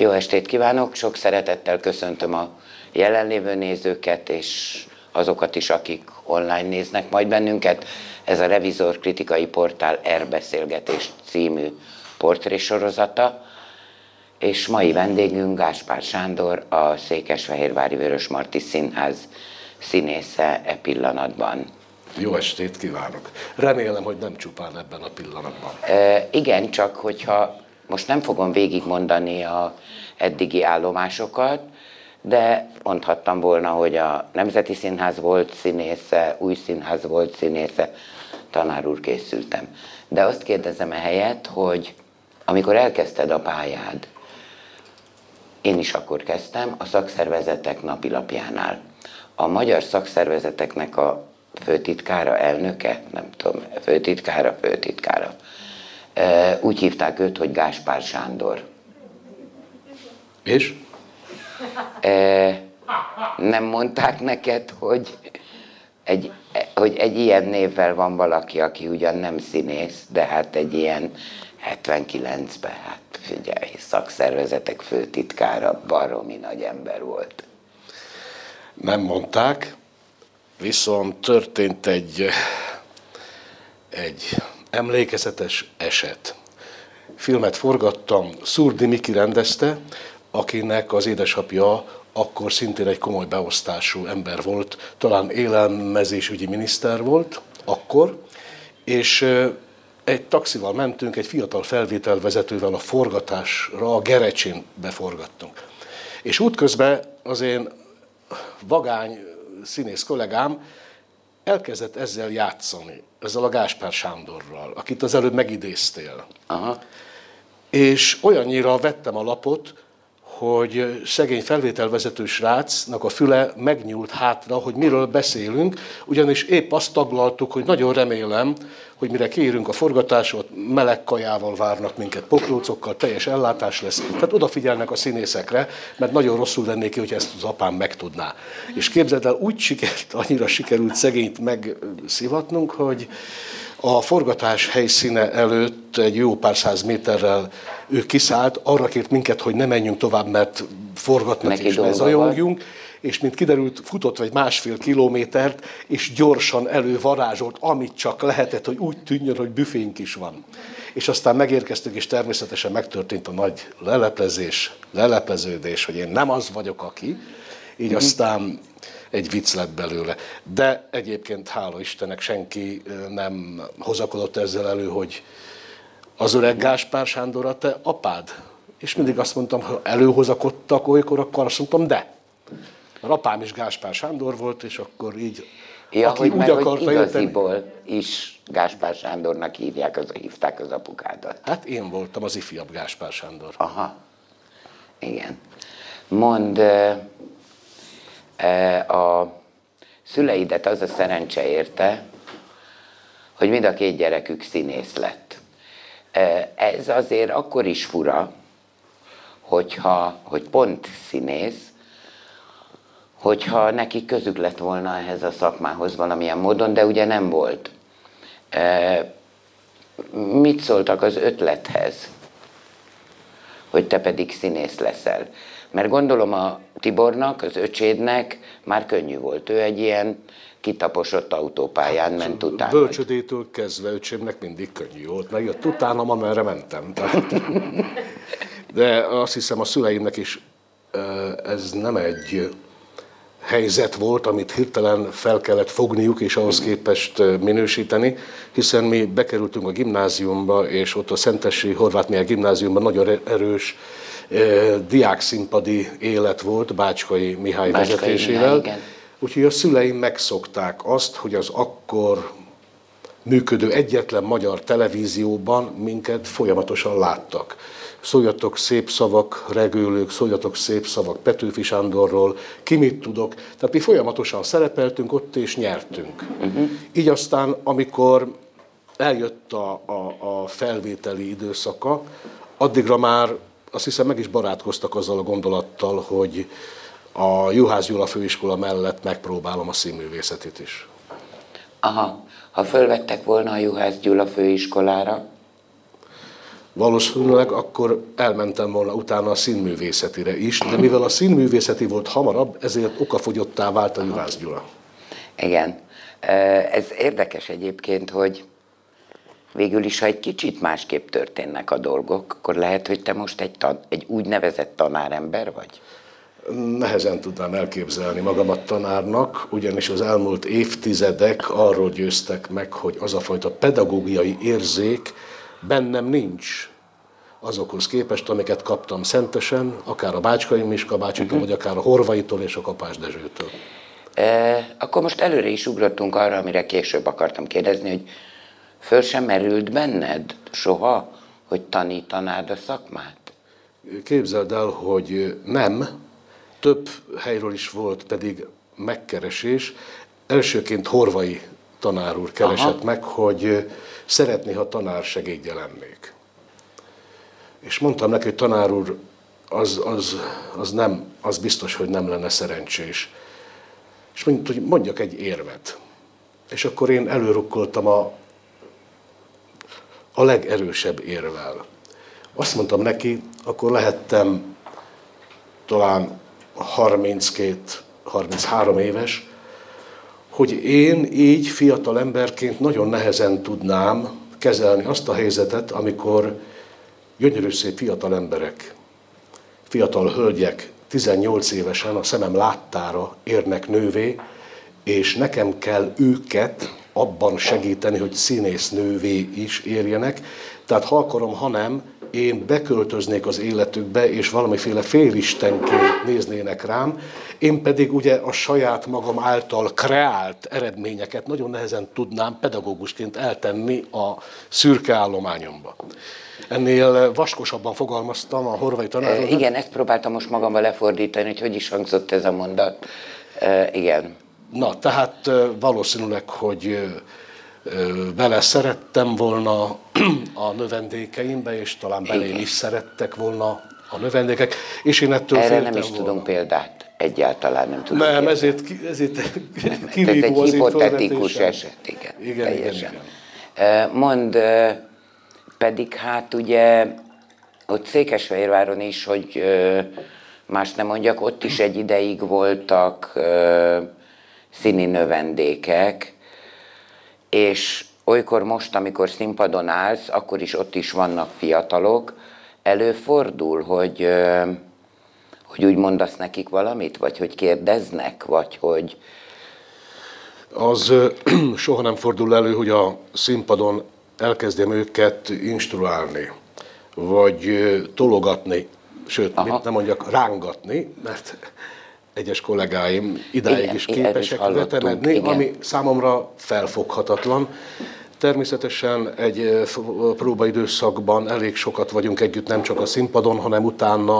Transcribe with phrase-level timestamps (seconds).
[0.00, 2.48] Jó estét kívánok, sok szeretettel köszöntöm a
[2.92, 7.84] jelenlévő nézőket, és azokat is, akik online néznek majd bennünket.
[8.24, 11.66] Ez a Revizor kritikai portál Erbeszélgetés című
[12.18, 13.44] portrésorozata,
[14.38, 19.28] és mai vendégünk Gáspár Sándor, a Székesfehérvári Vörösmarty Színház
[19.78, 21.64] színésze e pillanatban.
[22.18, 23.30] Jó estét kívánok!
[23.54, 25.70] Remélem, hogy nem csupán ebben a pillanatban.
[25.80, 29.74] E, igen, csak hogyha most nem fogom végigmondani a
[30.16, 31.60] eddigi állomásokat,
[32.20, 37.94] de mondhattam volna, hogy a Nemzeti Színház volt színésze, új színház volt színésze,
[38.50, 39.76] tanár úr készültem.
[40.08, 41.94] De azt kérdezem ehelyett, hogy
[42.44, 44.08] amikor elkezdted a pályád,
[45.60, 48.80] én is akkor kezdtem, a szakszervezetek napilapjánál.
[49.34, 51.24] A magyar szakszervezeteknek a
[51.62, 55.34] főtitkára, elnöke, nem tudom, főtitkára, főtitkára.
[56.60, 58.68] Úgy hívták őt, hogy Gáspár Sándor.
[60.42, 60.74] És?
[63.36, 65.18] Nem mondták neked, hogy
[66.04, 66.32] egy,
[66.74, 71.12] hogy egy ilyen névvel van valaki, aki ugyan nem színész, de hát egy ilyen
[71.82, 77.44] 79-ben, hát figyelj, szakszervezetek főtitkára baromi nagy ember volt.
[78.74, 79.74] Nem mondták,
[80.60, 82.28] viszont történt egy,
[83.88, 84.36] egy
[84.70, 86.34] emlékezetes eset.
[87.16, 89.78] Filmet forgattam, Szurdi Miki rendezte,
[90.30, 98.22] akinek az édesapja akkor szintén egy komoly beosztású ember volt, talán élelmezésügyi miniszter volt akkor,
[98.84, 99.22] és
[100.04, 105.64] egy taxival mentünk, egy fiatal felvételvezetővel a forgatásra, a Gerecsin beforgattunk.
[106.22, 107.68] És útközben az én
[108.66, 109.18] vagány
[109.64, 110.62] színész kollégám
[111.44, 116.26] elkezdett ezzel játszani, ezzel a Gáspár Sándorral, akit az előbb megidéztél.
[116.46, 116.82] Aha.
[117.70, 119.74] És olyannyira vettem a lapot,
[120.38, 127.52] hogy szegény felvételvezető srácnak a füle megnyúlt hátra, hogy miről beszélünk, ugyanis épp azt taglaltuk,
[127.52, 128.54] hogy nagyon remélem,
[128.94, 134.02] hogy mire kiírunk a forgatásot, meleg kajával várnak minket, poklócokkal, teljes ellátás lesz.
[134.12, 138.34] Tehát odafigyelnek a színészekre, mert nagyon rosszul lennék ki, hogy ezt az apám megtudná.
[138.74, 143.08] És képzeld el, úgy sikert, annyira sikerült szegényt megszivatnunk, hogy
[143.80, 147.50] a forgatás helyszíne előtt egy jó pár száz méterrel
[147.88, 152.64] ő kiszállt, arra kért minket, hogy ne menjünk tovább, mert forgatnak Neki és ne zajongjunk,
[153.00, 158.98] és mint kiderült, futott vagy másfél kilométert, és gyorsan elővarázsolt, amit csak lehetett, hogy úgy
[158.98, 160.44] tűnjön, hogy büfénk is van.
[160.92, 166.82] És aztán megérkeztünk, és természetesen megtörtént a nagy leleplezés, lelepleződés, hogy én nem az vagyok,
[166.82, 167.16] aki.
[167.76, 167.96] Így mm-hmm.
[167.96, 168.60] aztán
[169.10, 170.16] egy vicc lett belőle.
[170.42, 175.22] De egyébként hála Istennek senki nem hozakodott ezzel elő, hogy
[176.16, 178.34] az öreg Gáspár Sándor a te apád.
[178.78, 182.12] És mindig azt mondtam, ha előhozakodtak olykor, akkor azt mondtam, de.
[183.00, 185.46] A apám is Gáspár Sándor volt, és akkor így,
[185.90, 190.60] ja, aki hogy úgy meg, akarta hogy igaziból jötteni, is Gáspár Sándornak hívják, az, hívták
[190.60, 191.40] az apukádat.
[191.42, 193.54] Hát én voltam az ifjabb Gáspár Sándor.
[193.56, 193.96] Aha,
[194.98, 195.38] igen.
[196.08, 196.60] Mond,
[198.88, 199.32] a
[200.02, 202.02] szüleidet az a szerencse érte,
[203.32, 205.38] hogy mind a két gyerekük színész lett.
[206.54, 208.32] Ez azért akkor is fura,
[209.40, 211.68] hogyha, hogy pont színész,
[213.14, 217.70] hogyha neki közük lett volna ehhez a szakmához valamilyen módon, de ugye nem volt.
[220.12, 222.08] Mit szóltak az ötlethez,
[223.70, 225.26] hogy te pedig színész leszel?
[225.70, 229.48] Mert gondolom a Tibornak, az öcsédnek már könnyű volt.
[229.48, 230.18] Ő egy ilyen
[230.60, 232.70] kitaposott autópályán hát, ment utána.
[232.70, 235.30] Bölcsödétől kezdve öcsémnek mindig könnyű volt.
[235.30, 236.92] Megjött utánam, amerre mentem.
[236.94, 237.34] Tehát.
[238.74, 240.40] De azt hiszem a szüleimnek is
[241.44, 242.50] ez nem egy
[243.40, 248.16] helyzet volt, amit hirtelen fel kellett fogniuk, és ahhoz képest minősíteni,
[248.52, 253.76] hiszen mi bekerültünk a gimnáziumba, és ott a Szentesi Horváth gimnáziumban nagyon erős
[254.88, 258.56] diákszínpadi élet volt Bácskai Mihály Bácskai vezetésével.
[258.56, 258.80] Mihály,
[259.18, 262.32] Úgyhogy a szüleim megszokták azt, hogy az akkor
[263.22, 267.56] működő egyetlen magyar televízióban minket folyamatosan láttak.
[268.00, 273.34] Szóljatok szép szavak, regőlők, szóljatok szép szavak Petőfi Sándorról, ki mit tudok.
[273.34, 276.26] Tehát mi folyamatosan szerepeltünk ott és nyertünk.
[276.40, 276.68] Uh-huh.
[276.92, 278.34] Így aztán, amikor
[278.96, 282.02] eljött a, a, a felvételi időszaka,
[282.56, 283.34] addigra már
[283.70, 286.46] azt hiszem meg is barátkoztak azzal a gondolattal, hogy
[287.12, 290.88] a Juhász Gyula főiskola mellett megpróbálom a színművészetét is.
[291.80, 295.26] Aha, ha fölvettek volna a Juhász Gyula főiskolára?
[296.78, 303.00] valószínűleg akkor elmentem volna utána a színművészetire is, de mivel a színművészeti volt hamarabb, ezért
[303.00, 304.64] okafogyottá vált a Juhász Gyula.
[305.36, 305.78] Igen.
[306.72, 308.44] Ez érdekes egyébként, hogy
[309.52, 313.50] végül is, ha egy kicsit másképp történnek a dolgok, akkor lehet, hogy te most egy,
[313.58, 315.80] tan- egy úgynevezett tanárember vagy?
[316.78, 323.20] Nehezen tudnám elképzelni magamat tanárnak, ugyanis az elmúlt évtizedek arról győztek meg, hogy az a
[323.20, 325.12] fajta pedagógiai érzék
[325.60, 326.70] bennem nincs
[327.40, 331.40] azokhoz képest, amiket kaptam szentesen, akár a Bácskai Miska bácsitól, uh-huh.
[331.40, 333.48] vagy akár a Horvaitól és a Kapás Dezsőtől.
[334.14, 338.02] E, akkor most előre is ugrottunk arra, amire később akartam kérdezni, hogy
[338.78, 343.32] föl sem merült benned soha, hogy tanítanád a szakmát?
[344.04, 345.88] Képzeld el, hogy nem,
[346.60, 346.88] több
[347.18, 349.74] helyről is volt pedig megkeresés.
[350.26, 351.40] Elsőként Horvai
[351.78, 352.84] tanár úr keresett Aha.
[352.84, 353.70] meg, hogy
[354.04, 356.12] szeretné, ha tanár segédje lennék.
[357.60, 358.96] És mondtam neki, hogy tanár úr,
[359.48, 360.16] az, az,
[360.56, 363.12] az, nem, az biztos, hogy nem lenne szerencsés.
[364.14, 365.78] És mondta, hogy mondjak egy érvet.
[366.50, 368.12] És akkor én előrukkoltam a,
[370.18, 371.64] a legerősebb érvel.
[372.34, 374.56] Azt mondtam neki, akkor lehettem
[375.66, 376.20] talán
[376.76, 379.30] 32-33 éves,
[380.30, 386.40] hogy én így fiatal emberként nagyon nehezen tudnám kezelni azt a helyzetet, amikor
[387.16, 388.74] gyönyörű szép fiatal emberek,
[389.62, 394.20] fiatal hölgyek 18 évesen a szemem láttára érnek nővé,
[394.84, 400.20] és nekem kell őket abban segíteni, hogy színész nővé is érjenek.
[400.66, 407.00] Tehát ha akarom, ha nem, én beköltöznék az életükbe, és valamiféle félistenként néznének rám,
[407.38, 414.22] én pedig ugye a saját magam által kreált eredményeket nagyon nehezen tudnám pedagógusként eltenni a
[414.48, 415.76] szürke állományomba.
[416.48, 419.28] Ennél vaskosabban fogalmaztam a horvai tanárról.
[419.28, 422.86] Igen, ezt próbáltam most magammal lefordítani, hogy hogy is hangzott ez a mondat.
[423.72, 424.16] Igen.
[424.52, 425.30] Na, tehát
[425.60, 426.78] valószínűleg, hogy
[428.16, 429.78] bele szerettem volna
[430.46, 433.60] a növendékeimbe, és talán belém is szerettek volna
[433.90, 435.96] a növendékek, és én ettől Erre nem is volna.
[435.96, 436.90] tudunk példát.
[436.96, 438.10] Egyáltalán nem tudunk.
[438.10, 439.20] Nem, ezért, ezért
[439.92, 442.12] kivívó az hipotetikus eset, igen.
[442.20, 443.90] Igen, igen, igen.
[443.92, 444.38] Mond,
[445.58, 446.86] pedig hát ugye
[447.66, 449.42] ott Székesfehérváron is, hogy
[450.46, 453.12] más nem mondjak, ott is egy ideig voltak
[454.52, 456.12] színi növendékek,
[457.28, 462.14] és olykor most, amikor színpadon állsz, akkor is ott is vannak fiatalok,
[462.62, 464.08] előfordul, hogy,
[465.44, 468.96] hogy úgy mondasz nekik valamit, vagy hogy kérdeznek, vagy hogy...
[470.52, 470.92] Az
[471.56, 473.82] soha nem fordul elő, hogy a színpadon
[474.18, 476.30] elkezdjem őket instruálni,
[476.94, 477.48] vagy
[477.94, 478.68] tologatni,
[479.06, 481.36] sőt, mit nem mondjak, rángatni, mert
[482.18, 487.48] egyes kollégáim idáig igen, is képesek vetemedni, ami számomra felfoghatatlan.
[488.18, 489.62] Természetesen egy
[490.16, 494.18] próbaidőszakban elég sokat vagyunk együtt, nem csak a színpadon, hanem utána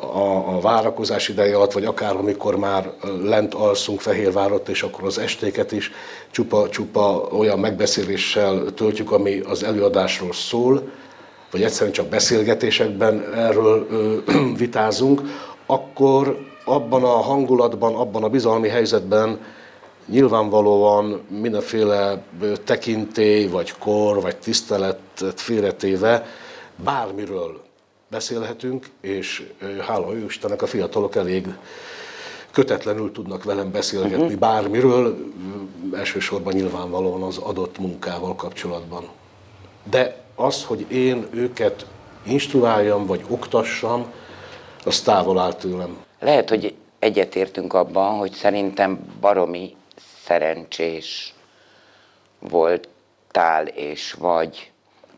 [0.00, 2.90] a, a várakozás ideje alatt, vagy akár amikor már
[3.22, 5.90] lent alszunk Fehérvárot, és akkor az estéket is
[6.30, 10.90] csupa-csupa olyan megbeszéléssel töltjük, ami az előadásról szól,
[11.50, 14.16] vagy egyszerűen csak beszélgetésekben erről ö,
[14.64, 15.20] vitázunk,
[15.66, 19.40] akkor abban a hangulatban, abban a bizalmi helyzetben
[20.06, 22.22] nyilvánvalóan mindenféle
[22.64, 26.26] tekintély, vagy kor, vagy tiszteletet félretéve
[26.84, 27.60] bármiről
[28.08, 29.50] beszélhetünk, és
[29.86, 31.46] hála ő Istennek a fiatalok elég
[32.50, 34.38] kötetlenül tudnak velem beszélgetni uh-huh.
[34.38, 35.16] bármiről,
[35.92, 39.08] elsősorban nyilvánvalóan az adott munkával kapcsolatban.
[39.90, 41.86] De az, hogy én őket
[42.22, 44.12] instruáljam, vagy oktassam,
[44.84, 45.96] az távol áll tőlem.
[46.22, 49.76] Lehet, hogy egyetértünk abban, hogy szerintem baromi
[50.24, 51.34] szerencsés
[52.38, 54.70] voltál és vagy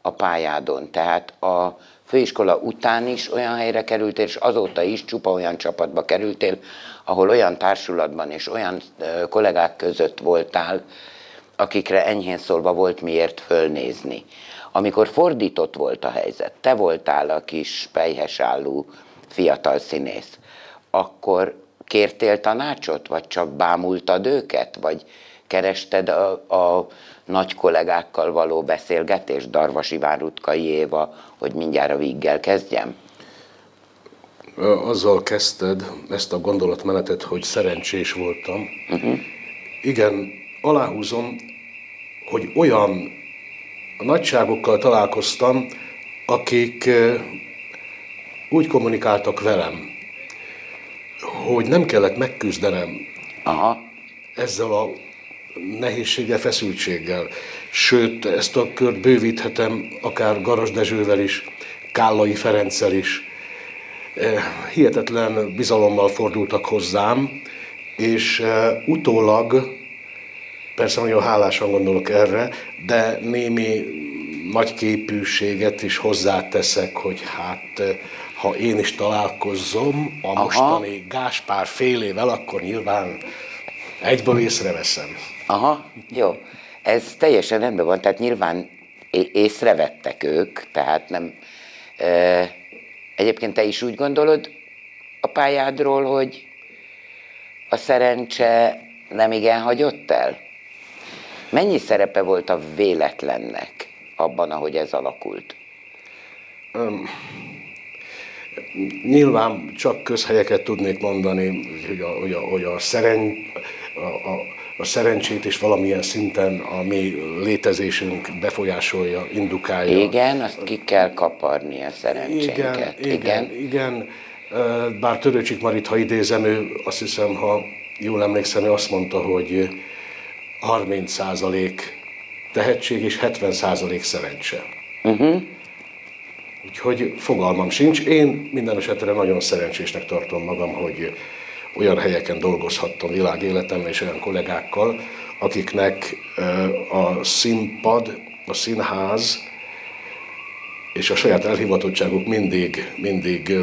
[0.03, 0.91] a pályádon.
[0.91, 6.59] Tehát a főiskola után is olyan helyre kerültél, és azóta is csupa olyan csapatba kerültél,
[7.05, 8.81] ahol olyan társulatban és olyan
[9.29, 10.83] kollégák között voltál,
[11.57, 14.25] akikre enyhén szólva volt miért fölnézni.
[14.73, 18.87] Amikor fordított volt a helyzet, te voltál a kis pejhesállú
[19.29, 20.39] fiatal színész,
[20.95, 25.05] akkor kértél tanácsot, vagy csak bámultad őket, vagy
[25.47, 26.87] kerested a, a
[27.25, 32.95] nagy kollégákkal való beszélgetés, Darvasi Várutkai Éva, hogy mindjárt a víggel kezdjem?
[34.85, 38.67] Azzal kezdted ezt a gondolatmenetet, hogy szerencsés voltam.
[38.91, 39.19] Uh-huh.
[39.83, 40.29] Igen,
[40.63, 41.37] aláhúzom,
[42.31, 43.11] hogy olyan
[43.99, 45.67] nagyságokkal találkoztam,
[46.27, 46.91] akik
[48.51, 49.94] úgy kommunikáltak velem,
[51.45, 53.07] hogy nem kellett megküzdenem
[53.43, 53.83] Aha.
[54.35, 54.93] ezzel a
[55.79, 57.29] nehézséggel, feszültséggel.
[57.71, 61.45] Sőt, ezt a kört bővíthetem akár Garas Dezsővel is,
[61.93, 63.23] Kállai Ferenccel is.
[64.75, 67.43] Hihetetlen bizalommal fordultak hozzám,
[67.97, 68.43] és
[68.87, 69.77] utólag,
[70.75, 72.51] persze nagyon hálásan gondolok erre,
[72.87, 73.85] de némi
[74.53, 77.97] nagy képűséget is hozzáteszek, hogy hát
[78.45, 80.43] ha én is találkozom a Aha.
[80.43, 83.19] mostani Gáspár félével, akkor nyilván
[84.03, 85.17] egyből észreveszem.
[85.47, 86.37] Aha, jó.
[86.83, 88.71] Ez teljesen rendben van, tehát nyilván
[89.33, 91.35] észrevettek ők, tehát nem...
[91.97, 92.51] E,
[93.17, 94.51] egyébként te is úgy gondolod
[95.21, 96.47] a pályádról, hogy
[97.69, 100.39] a szerencse nem igen hagyott el?
[101.51, 105.57] Mennyi szerepe volt a véletlennek abban, ahogy ez alakult?
[106.75, 107.09] Um,
[109.05, 113.37] nyilván csak közhelyeket tudnék mondani, hogy a, hogy a, hogy a, szeren,
[113.95, 114.47] a, a,
[114.77, 119.99] a szerencsét is valamilyen szinten a mi létezésünk befolyásolja, indukálja.
[119.99, 122.57] Igen, azt ki kell kaparni a szerencsénket.
[122.57, 123.51] Igen, igen, igen.
[123.61, 124.09] igen.
[125.01, 127.65] Bár Törőcsik Marit, ha idézem, ő azt hiszem, ha
[127.99, 129.69] jól emlékszem, ő azt mondta, hogy
[130.61, 131.81] 30%
[132.53, 134.65] tehetség és 70% szerencse.
[135.03, 135.43] Uh-huh.
[136.67, 138.01] Úgyhogy fogalmam sincs.
[138.01, 141.13] Én minden esetre nagyon szerencsésnek tartom magam, hogy
[141.77, 145.01] olyan helyeken dolgozhattam világéletemben és olyan kollégákkal,
[145.41, 146.17] akiknek
[146.93, 149.39] a színpad, a színház
[150.93, 153.57] és a saját elhivatottságuk mindig, mindig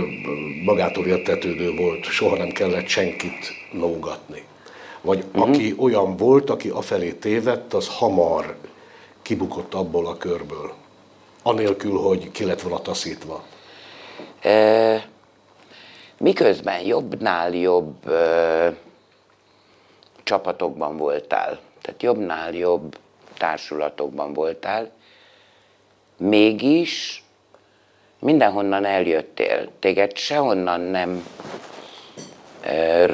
[0.63, 4.41] magától értetődő volt, soha nem kellett senkit nógatni.
[5.01, 5.49] Vagy uh-huh.
[5.49, 8.55] aki olyan volt, aki afelé tévedt, az hamar
[9.21, 10.73] kibukott abból a körből.
[11.43, 13.43] Anélkül, hogy ki lett volna taszítva.
[14.41, 15.05] E,
[16.17, 18.75] miközben jobbnál jobb e,
[20.23, 22.97] csapatokban voltál, tehát jobbnál jobb
[23.37, 24.91] társulatokban voltál,
[26.17, 27.23] mégis
[28.19, 29.69] mindenhonnan eljöttél.
[29.79, 31.27] Téged sehonnan nem
[32.61, 33.05] e,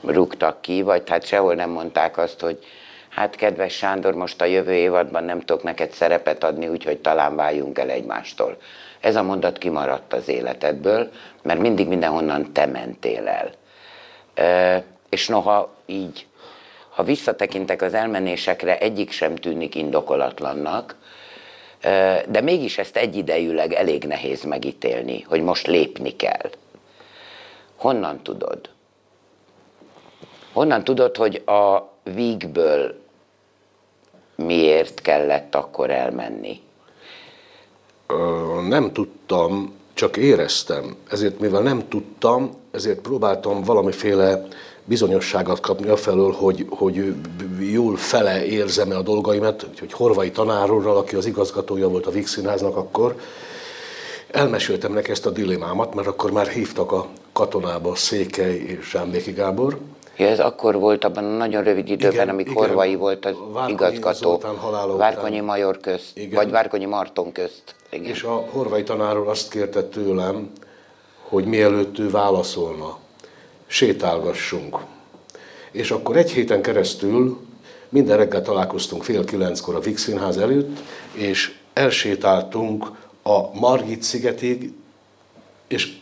[0.00, 2.64] rúgtak ki, vagy hát sehol nem mondták azt, hogy
[3.14, 7.78] hát kedves Sándor, most a jövő évadban nem tudok neked szerepet adni, úgyhogy talán váljunk
[7.78, 8.56] el egymástól.
[9.00, 11.10] Ez a mondat kimaradt az életedből,
[11.42, 13.50] mert mindig mindenhonnan te mentél el.
[14.34, 16.26] E, és noha így,
[16.88, 20.96] ha visszatekintek az elmenésekre, egyik sem tűnik indokolatlannak,
[21.80, 26.50] e, de mégis ezt egyidejűleg elég nehéz megítélni, hogy most lépni kell.
[27.76, 28.70] Honnan tudod?
[30.52, 33.01] Honnan tudod, hogy a vígből
[34.34, 36.60] miért kellett akkor elmenni?
[38.68, 40.96] Nem tudtam, csak éreztem.
[41.10, 44.46] Ezért, mivel nem tudtam, ezért próbáltam valamiféle
[44.84, 47.14] bizonyosságot kapni afelől, hogy, hogy
[47.60, 52.76] jól fele érzem-e a dolgaimat, hogy Horvai tanárúrral, aki az igazgatója volt a Víg Színháznak
[52.76, 53.16] akkor,
[54.30, 59.78] elmeséltem neki ezt a dilemmámat, mert akkor már hívtak a katonába Székely és Zsámbéki Gábor,
[60.16, 63.34] Ja, ez akkor volt abban a nagyon rövid időben, igen, amíg igen, Horvai volt az
[63.52, 64.42] Várkonyi igazgató.
[64.96, 66.34] Várkonyi Major közt, igen.
[66.34, 67.74] vagy Várkonyi Marton közt.
[67.90, 68.10] Igen.
[68.10, 70.50] És a Horvai tanáról azt kérte tőlem,
[71.28, 72.98] hogy mielőtt ő válaszolna,
[73.66, 74.78] sétálgassunk.
[75.70, 77.40] És akkor egy héten keresztül
[77.88, 80.78] minden reggel találkoztunk fél kilenckor a Vix Színház előtt,
[81.12, 82.90] és elsétáltunk
[83.22, 84.72] a Margit szigetig,
[85.68, 85.96] és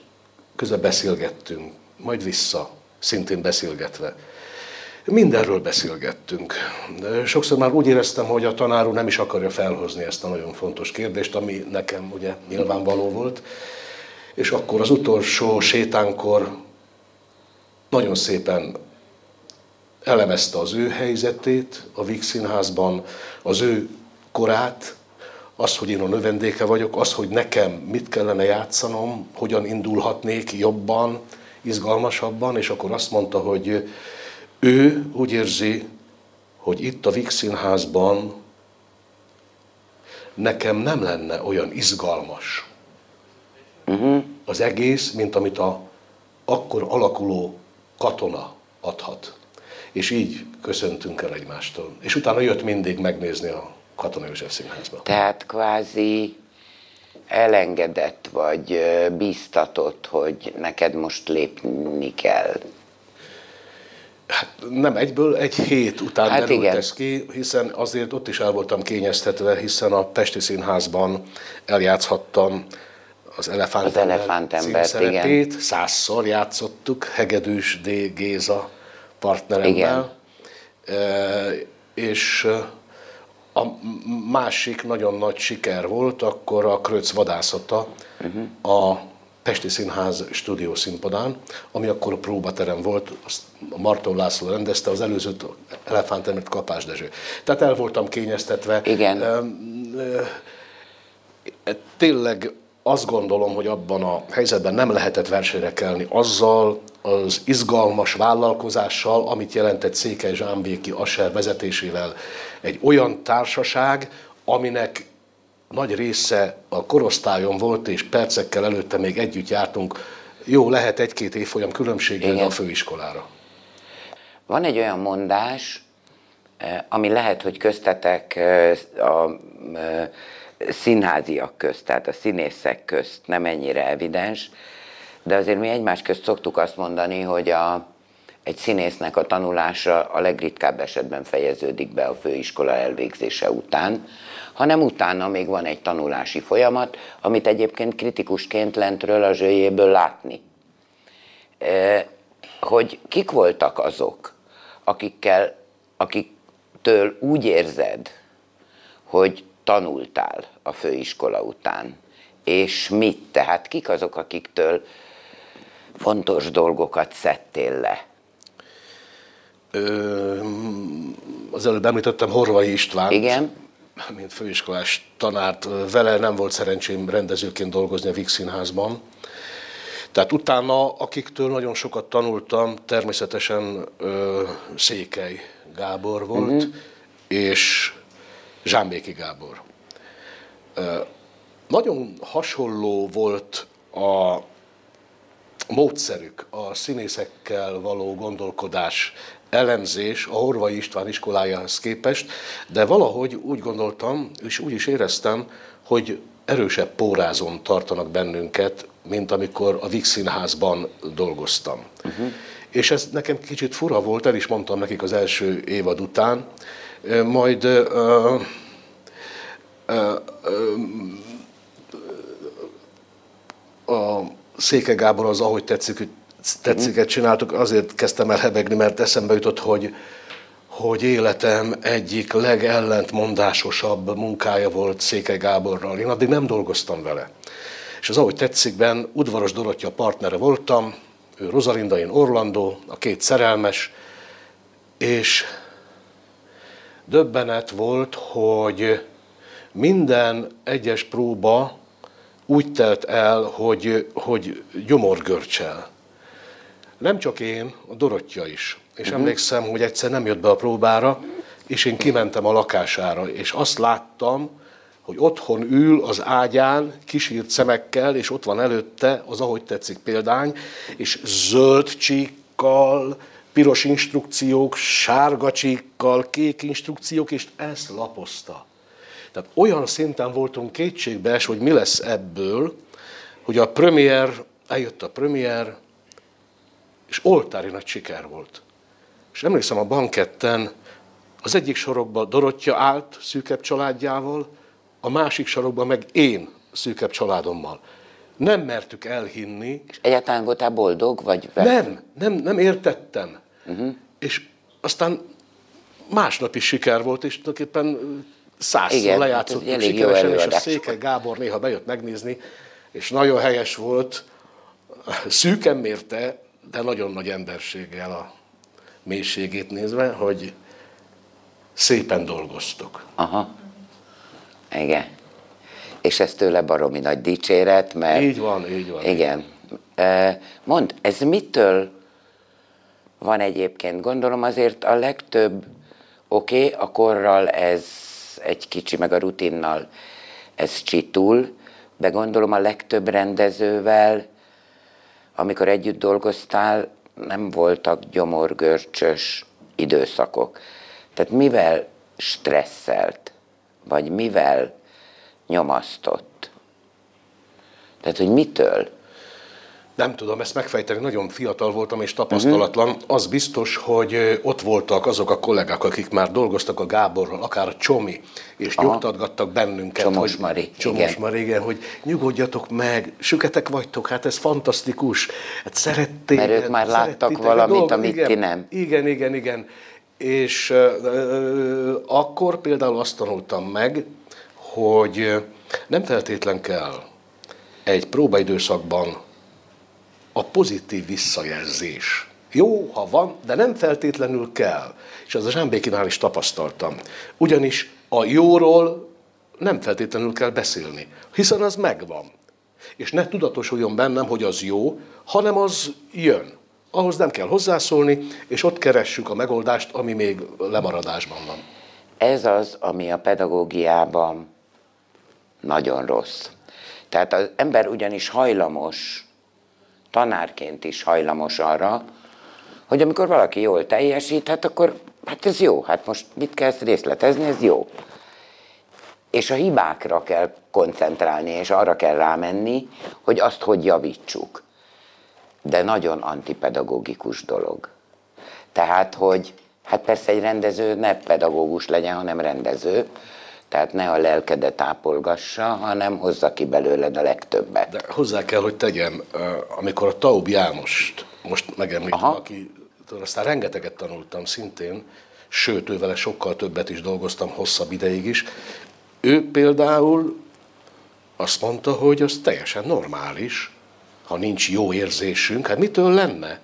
[0.57, 2.71] közben beszélgettünk, majd vissza
[3.01, 4.15] szintén beszélgetve.
[5.05, 6.55] Mindenről beszélgettünk.
[7.25, 10.53] Sokszor már úgy éreztem, hogy a tanár úr nem is akarja felhozni ezt a nagyon
[10.53, 13.43] fontos kérdést, ami nekem ugye nyilvánvaló volt.
[14.35, 16.57] És akkor az utolsó sétánkor
[17.89, 18.77] nagyon szépen
[20.05, 23.05] elemezte az ő helyzetét a Víg Színházban,
[23.43, 23.89] az ő
[24.33, 24.95] korát,
[25.57, 31.21] az, hogy én a növendéke vagyok, az, hogy nekem mit kellene játszanom, hogyan indulhatnék jobban,
[31.63, 33.89] izgalmasabban, és akkor azt mondta, hogy
[34.59, 35.89] ő úgy érzi,
[36.57, 38.35] hogy itt a Vix Színházban
[40.35, 42.69] nekem nem lenne olyan izgalmas
[43.87, 44.23] uh-huh.
[44.45, 45.81] az egész, mint amit a
[46.45, 47.59] akkor alakuló
[47.99, 49.35] katona adhat.
[49.93, 51.97] És így köszöntünk el egymástól.
[52.01, 55.03] És utána jött mindig megnézni a Katona József Színházba.
[55.03, 56.37] Tehát kvázi
[57.31, 58.81] elengedett vagy
[59.19, 62.61] bíztatott, hogy neked most lépni kell?
[64.27, 66.77] Hát nem egyből, egy hét után Hát derült igen.
[66.77, 71.23] ez ki, hiszen azért ott is el voltam kényeztetve, hiszen a Pesti Színházban
[71.65, 72.67] eljátszhattam
[73.37, 75.61] az Elefántember, Az Elefántembert, címszerepét.
[75.61, 78.15] Százszor játszottuk Hegedűs D.
[78.15, 78.71] Géza
[79.19, 80.17] partneremmel.
[80.85, 80.95] E,
[81.95, 82.49] és
[83.53, 83.63] a
[84.31, 87.87] másik nagyon nagy siker volt akkor a Kröc vadászata
[88.21, 88.77] uh-huh.
[88.77, 89.01] a
[89.43, 91.37] Pesti Színház stúdió színpadán,
[91.73, 93.43] ami akkor a próbaterem volt, azt
[93.77, 95.45] Marton László rendezte, az előzőt
[95.85, 97.11] Elefántemert Kapás Dezső.
[97.45, 98.81] Tehát el voltam kényeztetve.
[98.85, 99.23] Igen.
[101.65, 102.53] E, Tényleg
[102.83, 109.53] azt gondolom, hogy abban a helyzetben nem lehetett versenyre kelni azzal az izgalmas vállalkozással, amit
[109.53, 112.15] jelentett Székely Zsámbéki Asser vezetésével
[112.61, 114.11] egy olyan társaság,
[114.45, 115.07] aminek
[115.69, 119.99] nagy része a korosztályon volt, és percekkel előtte még együtt jártunk.
[120.45, 122.47] Jó, lehet egy-két évfolyam különbséggel Igen.
[122.47, 123.27] a főiskolára.
[124.47, 125.85] Van egy olyan mondás,
[126.57, 129.41] eh, ami lehet, hogy köztetek eh, a
[129.75, 130.09] eh,
[130.69, 134.51] színháziak közt, tehát a színészek közt nem ennyire evidens,
[135.23, 137.87] de azért mi egymás közt szoktuk azt mondani, hogy a,
[138.43, 144.07] egy színésznek a tanulása a legritkább esetben fejeződik be a főiskola elvégzése után,
[144.53, 150.41] hanem utána még van egy tanulási folyamat, amit egyébként kritikusként lentről a zsőjéből látni.
[151.59, 152.05] Eh,
[152.61, 154.35] hogy kik voltak azok,
[154.85, 155.57] akikkel,
[155.97, 158.11] akiktől úgy érzed,
[159.05, 161.97] hogy tanultál a főiskola után,
[162.45, 164.83] és mit, tehát kik azok, akiktől
[165.97, 168.07] fontos dolgokat szedtél le?
[169.71, 170.41] Ö,
[171.51, 173.13] az előbb említettem Horvai István.
[173.13, 173.69] Igen?
[174.17, 179.01] mint főiskolás tanárt, vele nem volt szerencsém rendezőként dolgozni a Vix Színházban.
[180.13, 184.43] Tehát utána, akiktől nagyon sokat tanultam, természetesen ö,
[184.77, 185.41] Székely
[185.77, 186.75] Gábor volt, uh-huh.
[187.29, 187.93] és
[188.65, 189.63] Zsámbéki Gábor.
[190.75, 191.01] Ö,
[191.69, 194.39] nagyon hasonló volt a
[195.71, 199.13] módszerük, a színészekkel való gondolkodás,
[199.51, 202.31] elemzés a Horvai István iskolájához képest,
[202.69, 205.47] de valahogy úgy gondoltam, és úgy is éreztem,
[205.87, 211.85] hogy erősebb pórázon tartanak bennünket, mint amikor a Vix Színházban dolgoztam.
[212.05, 212.33] Uh-huh.
[212.69, 216.45] És ez nekem kicsit fura volt, el is mondtam nekik az első évad után,
[217.25, 218.41] majd uh,
[219.89, 220.15] uh,
[223.89, 226.09] uh, a Széke Gábor az, ahogy tetszik, hogy
[226.63, 229.95] tetsziket csináltuk, azért kezdtem el hebegni, mert eszembe jutott, hogy,
[230.67, 235.99] hogy életem egyik legellentmondásosabb munkája volt Székely Gáborral.
[235.99, 237.31] Én addig nem dolgoztam vele.
[238.01, 240.95] És az Ahogy tetszikben udvaros Dorottya partnere voltam,
[241.37, 243.93] ő Rosalinda, én Orlandó, a két szerelmes,
[244.99, 245.45] és
[247.05, 249.05] döbbenet volt, hogy
[249.73, 251.80] minden egyes próba
[252.51, 255.89] úgy telt el, hogy, hogy gyomorgörcsel.
[256.99, 258.79] Nem csak én, a Dorottya is.
[258.95, 259.21] És uh-huh.
[259.21, 261.21] emlékszem, hogy egyszer nem jött be a próbára,
[261.67, 264.51] és én kimentem a lakására, és azt láttam,
[265.01, 270.57] hogy otthon ül az ágyán, kisírt szemekkel, és ott van előtte az, ahogy tetszik példány,
[270.97, 273.21] és zöld csíkkal,
[273.53, 278.69] piros instrukciók, sárga csíkkal, kék instrukciók, és ezt lapozta.
[279.33, 282.75] Tehát olyan szinten voltunk kétségbees, hogy mi lesz ebből,
[283.43, 285.77] hogy a premier, eljött a premier,
[287.09, 288.63] és oltári nagy siker volt.
[289.33, 290.71] És emlékszem, a banketten
[291.43, 294.49] az egyik sorokban Dorottya állt szűkebb családjával,
[295.01, 297.81] a másik sarokban meg én szűkebb családommal.
[298.37, 299.83] Nem mertük elhinni.
[299.89, 303.39] És egyáltalán voltál boldog, vagy Nem, nem, nem értettem.
[303.67, 303.95] Uh-huh.
[304.19, 304.49] És
[304.81, 305.21] aztán
[306.11, 307.99] másnap is siker volt, és tulajdonképpen
[308.61, 312.41] százszor lejátszottuk hát sikeresen, és a Székely Gábor néha bejött megnézni,
[312.91, 314.25] és nagyon helyes volt,
[315.29, 316.39] szűken mérte,
[316.71, 318.33] de nagyon nagy emberséggel a
[319.03, 320.53] mélységét nézve, hogy
[321.73, 323.05] szépen dolgoztok.
[323.15, 323.49] Aha.
[324.75, 325.07] Igen.
[326.01, 328.23] És ez tőle baromi nagy dicséret, mert...
[328.23, 329.05] Így van, így van.
[329.05, 329.45] Igen.
[330.65, 331.91] Mondd, ez mitől
[333.19, 334.01] van egyébként?
[334.01, 335.65] Gondolom azért a legtöbb,
[336.29, 337.85] oké, okay, a korral ez
[338.43, 339.89] egy kicsi, meg a rutinnal
[340.55, 341.57] ez csitul,
[341.97, 344.27] de gondolom a legtöbb rendezővel,
[345.35, 350.59] amikor együtt dolgoztál, nem voltak gyomorgörcsös időszakok.
[351.15, 353.33] Tehát mivel stresszelt,
[353.85, 354.75] vagy mivel
[355.47, 356.51] nyomasztott?
[358.01, 358.89] Tehát, hogy mitől?
[360.01, 362.89] Nem tudom ezt megfejteni, nagyon fiatal voltam és tapasztalatlan.
[362.89, 363.03] Uh-huh.
[363.07, 367.77] Az biztos, hogy ott voltak azok a kollégák, akik már dolgoztak a Gáborral, akár a
[367.77, 368.21] Csomi,
[368.57, 368.89] és Aha.
[368.89, 370.05] nyugtatgattak bennünket.
[370.05, 370.71] Csomos hogy, Mari.
[370.79, 371.15] Csomos igen.
[371.19, 375.29] Mari, igen, hogy nyugodjatok meg, süketek vagytok, hát ez fantasztikus.
[375.65, 376.39] Hát szerették.
[376.39, 378.67] Mert ők már láttak valamit, dolgot, amit igen, ti nem.
[378.69, 379.67] Igen, igen, igen.
[380.19, 384.05] És uh, akkor például azt tanultam meg,
[384.55, 385.45] hogy
[385.87, 387.03] nem feltétlen kell
[387.85, 389.29] egy próbaidőszakban
[390.33, 392.29] a pozitív visszajelzés.
[392.53, 394.95] Jó, ha van, de nem feltétlenül kell.
[395.27, 396.95] És az a Zsámbékinál is tapasztaltam.
[397.37, 399.09] Ugyanis a jóról
[399.59, 402.31] nem feltétlenül kell beszélni, hiszen az megvan.
[402.97, 406.59] És ne tudatosuljon bennem, hogy az jó, hanem az jön.
[406.91, 411.59] Ahhoz nem kell hozzászólni, és ott keressük a megoldást, ami még lemaradásban van.
[412.19, 414.49] Ez az, ami a pedagógiában
[415.61, 416.49] nagyon rossz.
[417.09, 419.29] Tehát az ember ugyanis hajlamos,
[420.11, 422.03] tanárként is hajlamos arra,
[422.87, 426.83] hogy amikor valaki jól teljesít, hát akkor hát ez jó, hát most mit kell ezt
[426.83, 427.89] részletezni, ez jó.
[429.31, 432.89] És a hibákra kell koncentrálni, és arra kell rámenni,
[433.21, 434.63] hogy azt hogy javítsuk.
[435.63, 437.89] De nagyon antipedagógikus dolog.
[438.73, 443.09] Tehát, hogy hát persze egy rendező ne pedagógus legyen, hanem rendező,
[443.71, 447.89] tehát ne a lelkedet ápolgassa, hanem hozza ki belőled a legtöbbet.
[447.89, 449.23] De hozzá kell, hogy tegyem,
[449.69, 452.71] amikor a Taub Jánost most megemlítem, aki
[453.21, 455.05] aztán rengeteget tanultam szintén,
[455.49, 458.45] sőt, ővele sokkal többet is dolgoztam, hosszabb ideig is.
[459.21, 460.41] Ő például
[461.37, 463.75] azt mondta, hogy az teljesen normális,
[464.25, 466.61] ha nincs jó érzésünk, hát mitől lenne?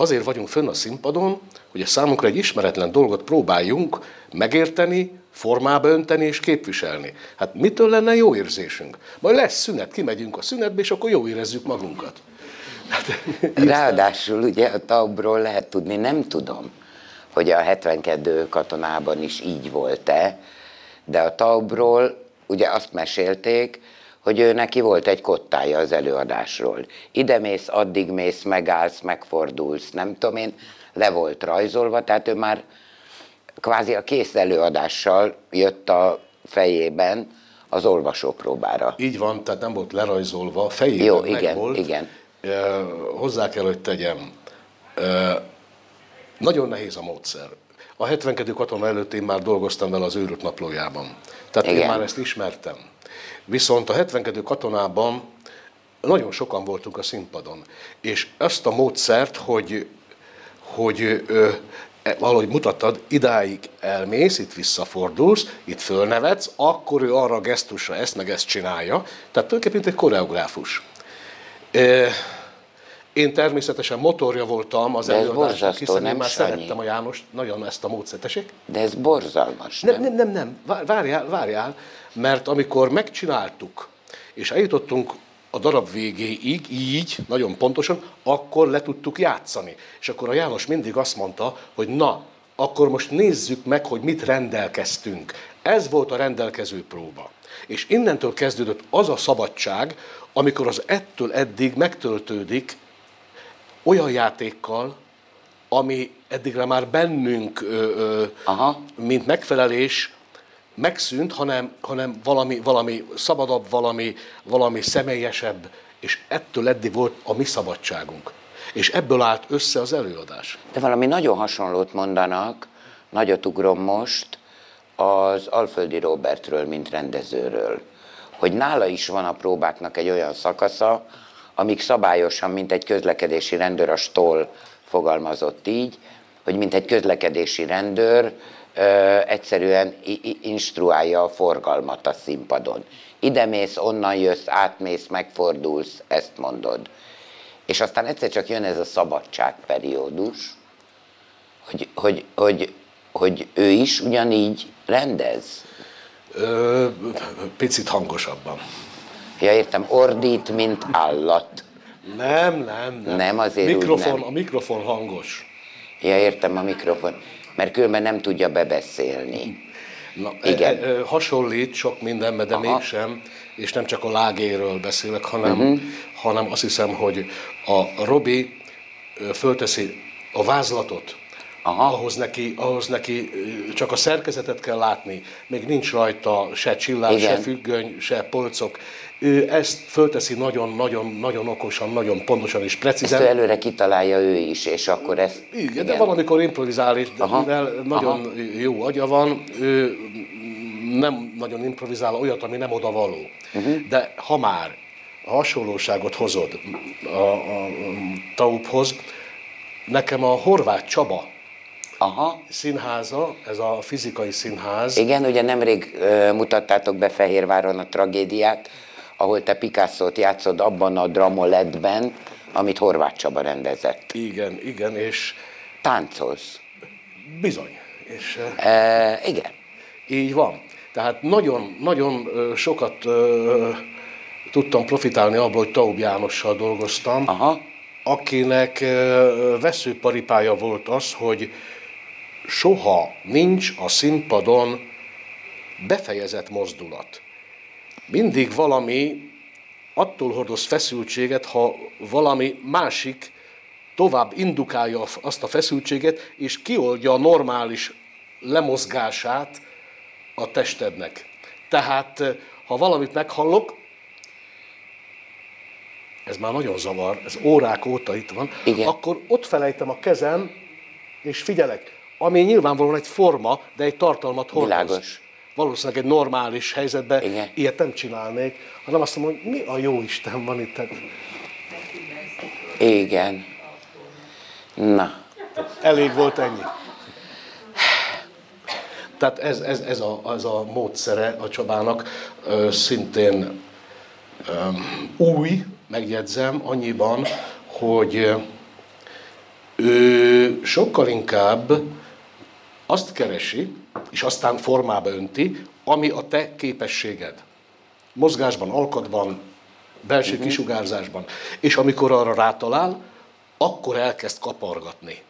[0.00, 3.98] Azért vagyunk fönn a színpadon, hogy a számunkra egy ismeretlen dolgot próbáljunk
[4.32, 7.14] megérteni, formába önteni és képviselni.
[7.36, 8.98] Hát mitől lenne jó érzésünk?
[9.18, 12.12] Majd lesz szünet, kimegyünk a szünetbe, és akkor jó érezzük magunkat.
[12.88, 13.06] Hát,
[13.74, 16.70] Ráadásul ugye a taubról lehet tudni, nem tudom,
[17.32, 20.38] hogy a 72 katonában is így volt-e,
[21.04, 23.80] de a taubról ugye azt mesélték,
[24.20, 26.86] hogy ő neki volt egy kottája az előadásról.
[27.12, 30.54] Ide mész, addig mész, megállsz, megfordulsz, nem tudom én,
[30.92, 32.62] le volt rajzolva, tehát ő már
[33.60, 37.36] kvázi a kész előadással jött a fejében
[37.68, 38.94] az olvasópróbára.
[38.96, 41.76] Így van, tehát nem volt lerajzolva, fejében Jó, meg igen, volt.
[41.76, 42.08] igen.
[42.40, 42.82] E,
[43.16, 44.32] hozzá kell, hogy tegyem.
[44.94, 45.42] E,
[46.38, 47.48] nagyon nehéz a módszer.
[47.96, 48.52] A 72.
[48.52, 51.16] katona előtt én már dolgoztam vele az őrült naplójában.
[51.50, 51.82] Tehát igen.
[51.82, 52.76] én már ezt ismertem.
[53.50, 54.42] Viszont a 72.
[54.42, 55.22] katonában
[56.00, 57.62] nagyon sokan voltunk a színpadon.
[58.00, 59.86] És ezt a módszert, hogy,
[60.60, 61.50] hogy ö,
[62.08, 68.16] E, valahogy mutattad, idáig elmész, itt visszafordulsz, itt fölnevetsz, akkor ő arra a gesztusra ezt
[68.16, 69.02] meg ezt csinálja.
[69.30, 70.82] Tehát tulajdonképpen mint egy koreográfus.
[73.12, 76.50] Én természetesen motorja voltam az előadásnak, hiszen én már Sanyi.
[76.50, 78.52] szerettem a János nagyon ezt a módszert.
[78.66, 79.80] De ez borzalmas?
[79.80, 80.58] Nem, nem, nem, nem.
[80.86, 81.74] Várjál, várjál,
[82.12, 83.88] mert amikor megcsináltuk,
[84.34, 85.12] és eljutottunk
[85.50, 89.76] a darab végéig, így, nagyon pontosan, akkor le tudtuk játszani.
[90.00, 92.24] És akkor a János mindig azt mondta, hogy na,
[92.56, 95.32] akkor most nézzük meg, hogy mit rendelkeztünk.
[95.62, 97.30] Ez volt a rendelkező próba.
[97.66, 99.96] És innentől kezdődött az a szabadság,
[100.32, 102.76] amikor az ettől eddig megtöltődik
[103.82, 104.96] olyan játékkal,
[105.68, 107.66] ami eddigre már bennünk, ö,
[107.96, 108.80] ö, Aha.
[108.94, 110.12] mint megfelelés,
[110.80, 117.44] megszűnt, hanem, hanem valami, valami szabadabb, valami, valami személyesebb, és ettől eddig volt a mi
[117.44, 118.32] szabadságunk.
[118.72, 120.58] És ebből állt össze az előadás.
[120.72, 122.66] De valami nagyon hasonlót mondanak,
[123.10, 124.38] nagyot ugrom most,
[124.96, 127.80] az Alföldi Robertről, mint rendezőről.
[128.30, 131.06] Hogy nála is van a próbáknak egy olyan szakasza,
[131.54, 134.48] amik szabályosan, mint egy közlekedési rendőr, a Stoll
[134.84, 135.98] fogalmazott így,
[136.44, 138.32] hogy mint egy közlekedési rendőr,
[139.26, 139.94] egyszerűen
[140.42, 142.84] instruálja a forgalmat a színpadon.
[143.18, 146.80] Ide mész, onnan jössz, átmész, megfordulsz, ezt mondod.
[147.66, 150.54] És aztán egyszer csak jön ez a szabadságperiódus,
[151.70, 152.74] hogy, hogy, hogy,
[153.12, 155.64] hogy ő is ugyanígy rendez.
[156.32, 156.88] Ö,
[157.56, 158.58] picit hangosabban.
[159.40, 161.64] Ja, értem, ordít, mint állat.
[162.16, 163.16] Nem, nem, nem.
[163.16, 164.28] Nem, azért mikrofon, úgy nem.
[164.28, 165.46] A mikrofon hangos.
[166.00, 167.22] Ja, értem, a mikrofon
[167.58, 169.66] mert különben nem tudja bebeszélni.
[170.14, 170.76] Na, Igen.
[170.76, 172.70] E, e, hasonlít sok mindenben, de Aha.
[172.72, 173.22] mégsem,
[173.56, 175.80] és nem csak a lágéről beszélek, hanem, uh-huh.
[176.14, 177.26] hanem azt hiszem, hogy
[177.66, 178.56] a Robi
[179.32, 181.16] fölteszi a vázlatot,
[181.62, 181.94] Aha.
[181.94, 183.30] Ahhoz, neki, ahhoz neki
[183.74, 187.36] csak a szerkezetet kell látni, még nincs rajta se csillag, Igen.
[187.36, 188.78] se függöny, se polcok,
[189.18, 193.20] ő ezt fölteszi nagyon-nagyon-nagyon okosan, nagyon pontosan és precízen.
[193.20, 195.42] Ezt előre kitalálja ő is, és akkor ez...
[195.52, 195.86] Igen, igen.
[195.86, 197.38] de valamikor improvizál, és Aha.
[197.38, 198.30] mivel nagyon Aha.
[198.58, 199.96] jó agya van, ő
[200.92, 203.30] nem nagyon improvizál olyat, ami nem oda való.
[203.54, 203.76] Uh-huh.
[203.88, 204.76] De ha már
[205.24, 206.58] hasonlóságot hozod
[207.04, 207.70] a, a, a
[208.34, 208.94] Taubhoz,
[209.86, 211.26] nekem a Horváth Csaba
[211.98, 212.42] Aha.
[212.48, 214.96] színháza, ez a fizikai színház.
[214.96, 218.70] Igen, ugye nemrég ö, mutattátok be Fehérváron a tragédiát,
[219.20, 222.14] ahol te Picasso-t játszod abban a dramoletben,
[222.52, 224.12] amit Horváth Csaba rendezett.
[224.12, 225.34] Igen, igen, és...
[225.80, 226.60] Táncolsz.
[227.40, 227.78] Bizony.
[228.04, 229.50] És, e, igen.
[230.06, 230.60] Így van.
[230.92, 232.94] Tehát nagyon, nagyon sokat
[234.50, 237.60] tudtam profitálni abból, hogy Taub Jánossal dolgoztam, Aha.
[238.02, 238.78] akinek
[239.60, 241.50] veszőparipája volt az, hogy
[242.46, 244.80] soha nincs a színpadon
[245.86, 247.22] befejezett mozdulat.
[248.10, 249.30] Mindig valami
[249.94, 253.32] attól hordoz feszültséget, ha valami másik
[253.94, 257.92] tovább indukálja azt a feszültséget, és kioldja a normális
[258.40, 259.62] lemozgását
[260.34, 261.26] a testednek.
[261.68, 262.22] Tehát,
[262.66, 263.76] ha valamit meghallok,
[266.24, 268.88] ez már nagyon zavar, ez órák óta itt van, Igen.
[268.88, 270.50] akkor ott felejtem a kezem,
[271.22, 274.68] és figyelek, ami nyilvánvalóan egy forma, de egy tartalmat hordoz.
[274.68, 275.20] Világos.
[275.58, 277.48] Valószínűleg egy normális helyzetben Igen.
[277.54, 280.80] ilyet nem csinálnék, hanem azt mondom, hogy mi a jó Isten van itt.
[282.78, 283.44] Igen.
[284.74, 285.12] Na.
[285.80, 286.62] Elég volt ennyi.
[289.18, 292.08] Tehát ez, ez, ez, a, ez a módszere a Csabának
[292.70, 293.60] szintén
[294.48, 297.26] um, új, megjegyzem, annyiban,
[297.66, 298.34] hogy
[299.76, 301.72] ő sokkal inkább
[302.86, 303.72] azt keresi,
[304.10, 307.42] és aztán formába önti, ami a te képességed.
[308.12, 309.40] Mozgásban, alkatban,
[310.00, 310.46] belső uh-huh.
[310.46, 311.24] kisugárzásban.
[311.60, 313.00] És amikor arra rátalál,
[313.56, 315.22] akkor elkezd kapargatni.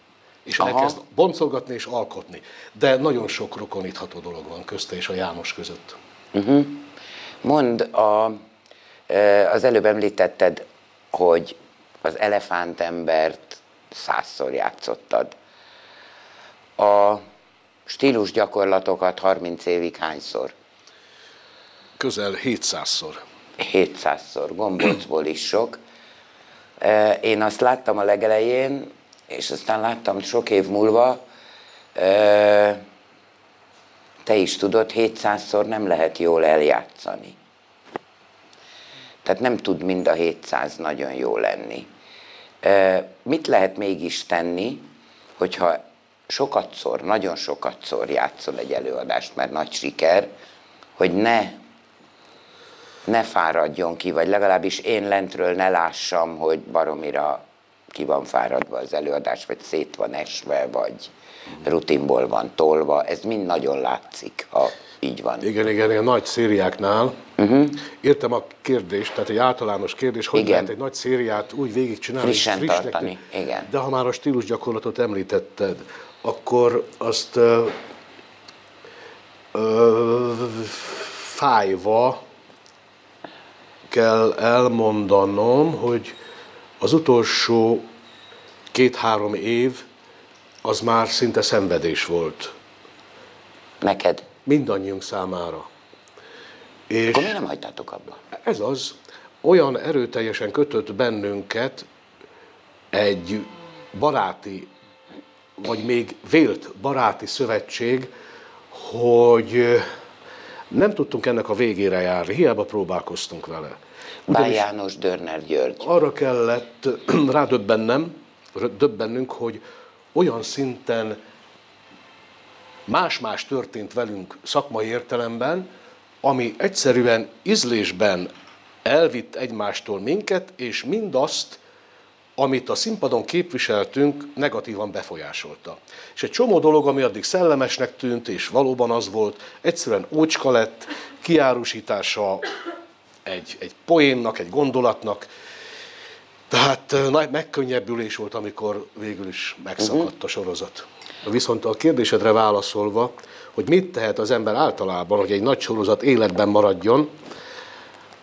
[0.42, 0.68] És Aha.
[0.68, 2.42] elkezd boncolgatni és alkotni.
[2.72, 5.96] De nagyon sok rokonítható dolog van közte és a János között.
[6.32, 6.66] Uh-huh.
[7.40, 8.24] Mond, a,
[9.52, 10.66] az előbb említetted,
[11.10, 11.56] hogy
[12.00, 13.56] az elefántembert
[13.90, 15.36] százszor játszottad.
[16.76, 17.14] A
[17.88, 20.52] stílus gyakorlatokat 30 évig hányszor?
[21.96, 23.14] Közel 700-szor.
[23.72, 25.78] 700-szor, gombócból is sok.
[27.20, 28.90] Én azt láttam a legelején,
[29.26, 31.26] és aztán láttam sok év múlva,
[34.24, 37.36] te is tudod, 700-szor nem lehet jól eljátszani.
[39.22, 41.86] Tehát nem tud mind a 700 nagyon jó lenni.
[43.22, 44.80] Mit lehet mégis tenni,
[45.36, 45.86] hogyha
[46.28, 50.28] sokatszor, nagyon sokatszor játszol egy előadást, mert nagy siker,
[50.94, 51.52] hogy ne,
[53.04, 57.44] ne fáradjon ki, vagy legalábbis én lentről ne lássam, hogy baromira
[57.88, 61.10] ki van fáradva az előadás, vagy szét van esve, vagy
[61.64, 65.44] rutinból van tolva, ez mind nagyon látszik, ha így van.
[65.44, 67.68] Igen, igen, a nagy szériáknál uh-huh.
[68.00, 70.52] értem a kérdést, tehát egy általános kérdés, hogy igen.
[70.52, 73.18] lehet egy nagy szériát úgy végigcsinálni, frissen tartani.
[73.34, 73.66] Igen.
[73.70, 75.76] De ha már a stílus gyakorlatot említetted,
[76.20, 77.68] akkor azt ö,
[79.52, 80.32] ö,
[81.34, 82.22] fájva
[83.88, 86.14] kell elmondanom, hogy
[86.78, 87.82] az utolsó
[88.72, 89.82] két-három év
[90.62, 92.52] az már szinte szenvedés volt.
[93.80, 94.24] Neked?
[94.42, 95.68] Mindannyiunk számára.
[96.86, 98.16] És Akkor miért nem hagytátok abba?
[98.42, 98.94] Ez az,
[99.40, 101.84] olyan erőteljesen kötött bennünket
[102.90, 103.46] egy
[103.98, 104.68] baráti,
[105.62, 108.08] vagy még vélt baráti szövetség,
[108.68, 109.80] hogy
[110.68, 113.76] nem tudtunk ennek a végére járni, hiába próbálkoztunk vele.
[114.24, 115.76] Báj János Dörner György.
[115.78, 116.88] Arra kellett
[117.30, 118.14] rádöbbennem,
[118.78, 119.62] döbbennünk, hogy
[120.12, 121.18] olyan szinten
[122.84, 125.68] más-más történt velünk szakmai értelemben,
[126.20, 128.30] ami egyszerűen ízlésben
[128.82, 131.58] elvitt egymástól minket, és mindazt,
[132.40, 135.78] amit a színpadon képviseltünk, negatívan befolyásolta.
[136.14, 140.86] És egy csomó dolog, ami addig szellemesnek tűnt, és valóban az volt, egyszerűen ócska lett,
[141.20, 142.38] kiárusítása
[143.22, 145.26] egy, egy poénnak, egy gondolatnak,
[146.48, 150.86] tehát nagy megkönnyebbülés volt, amikor végül is megszakadt a sorozat.
[151.30, 153.12] Viszont a kérdésedre válaszolva,
[153.54, 157.08] hogy mit tehet az ember általában, hogy egy nagy sorozat életben maradjon,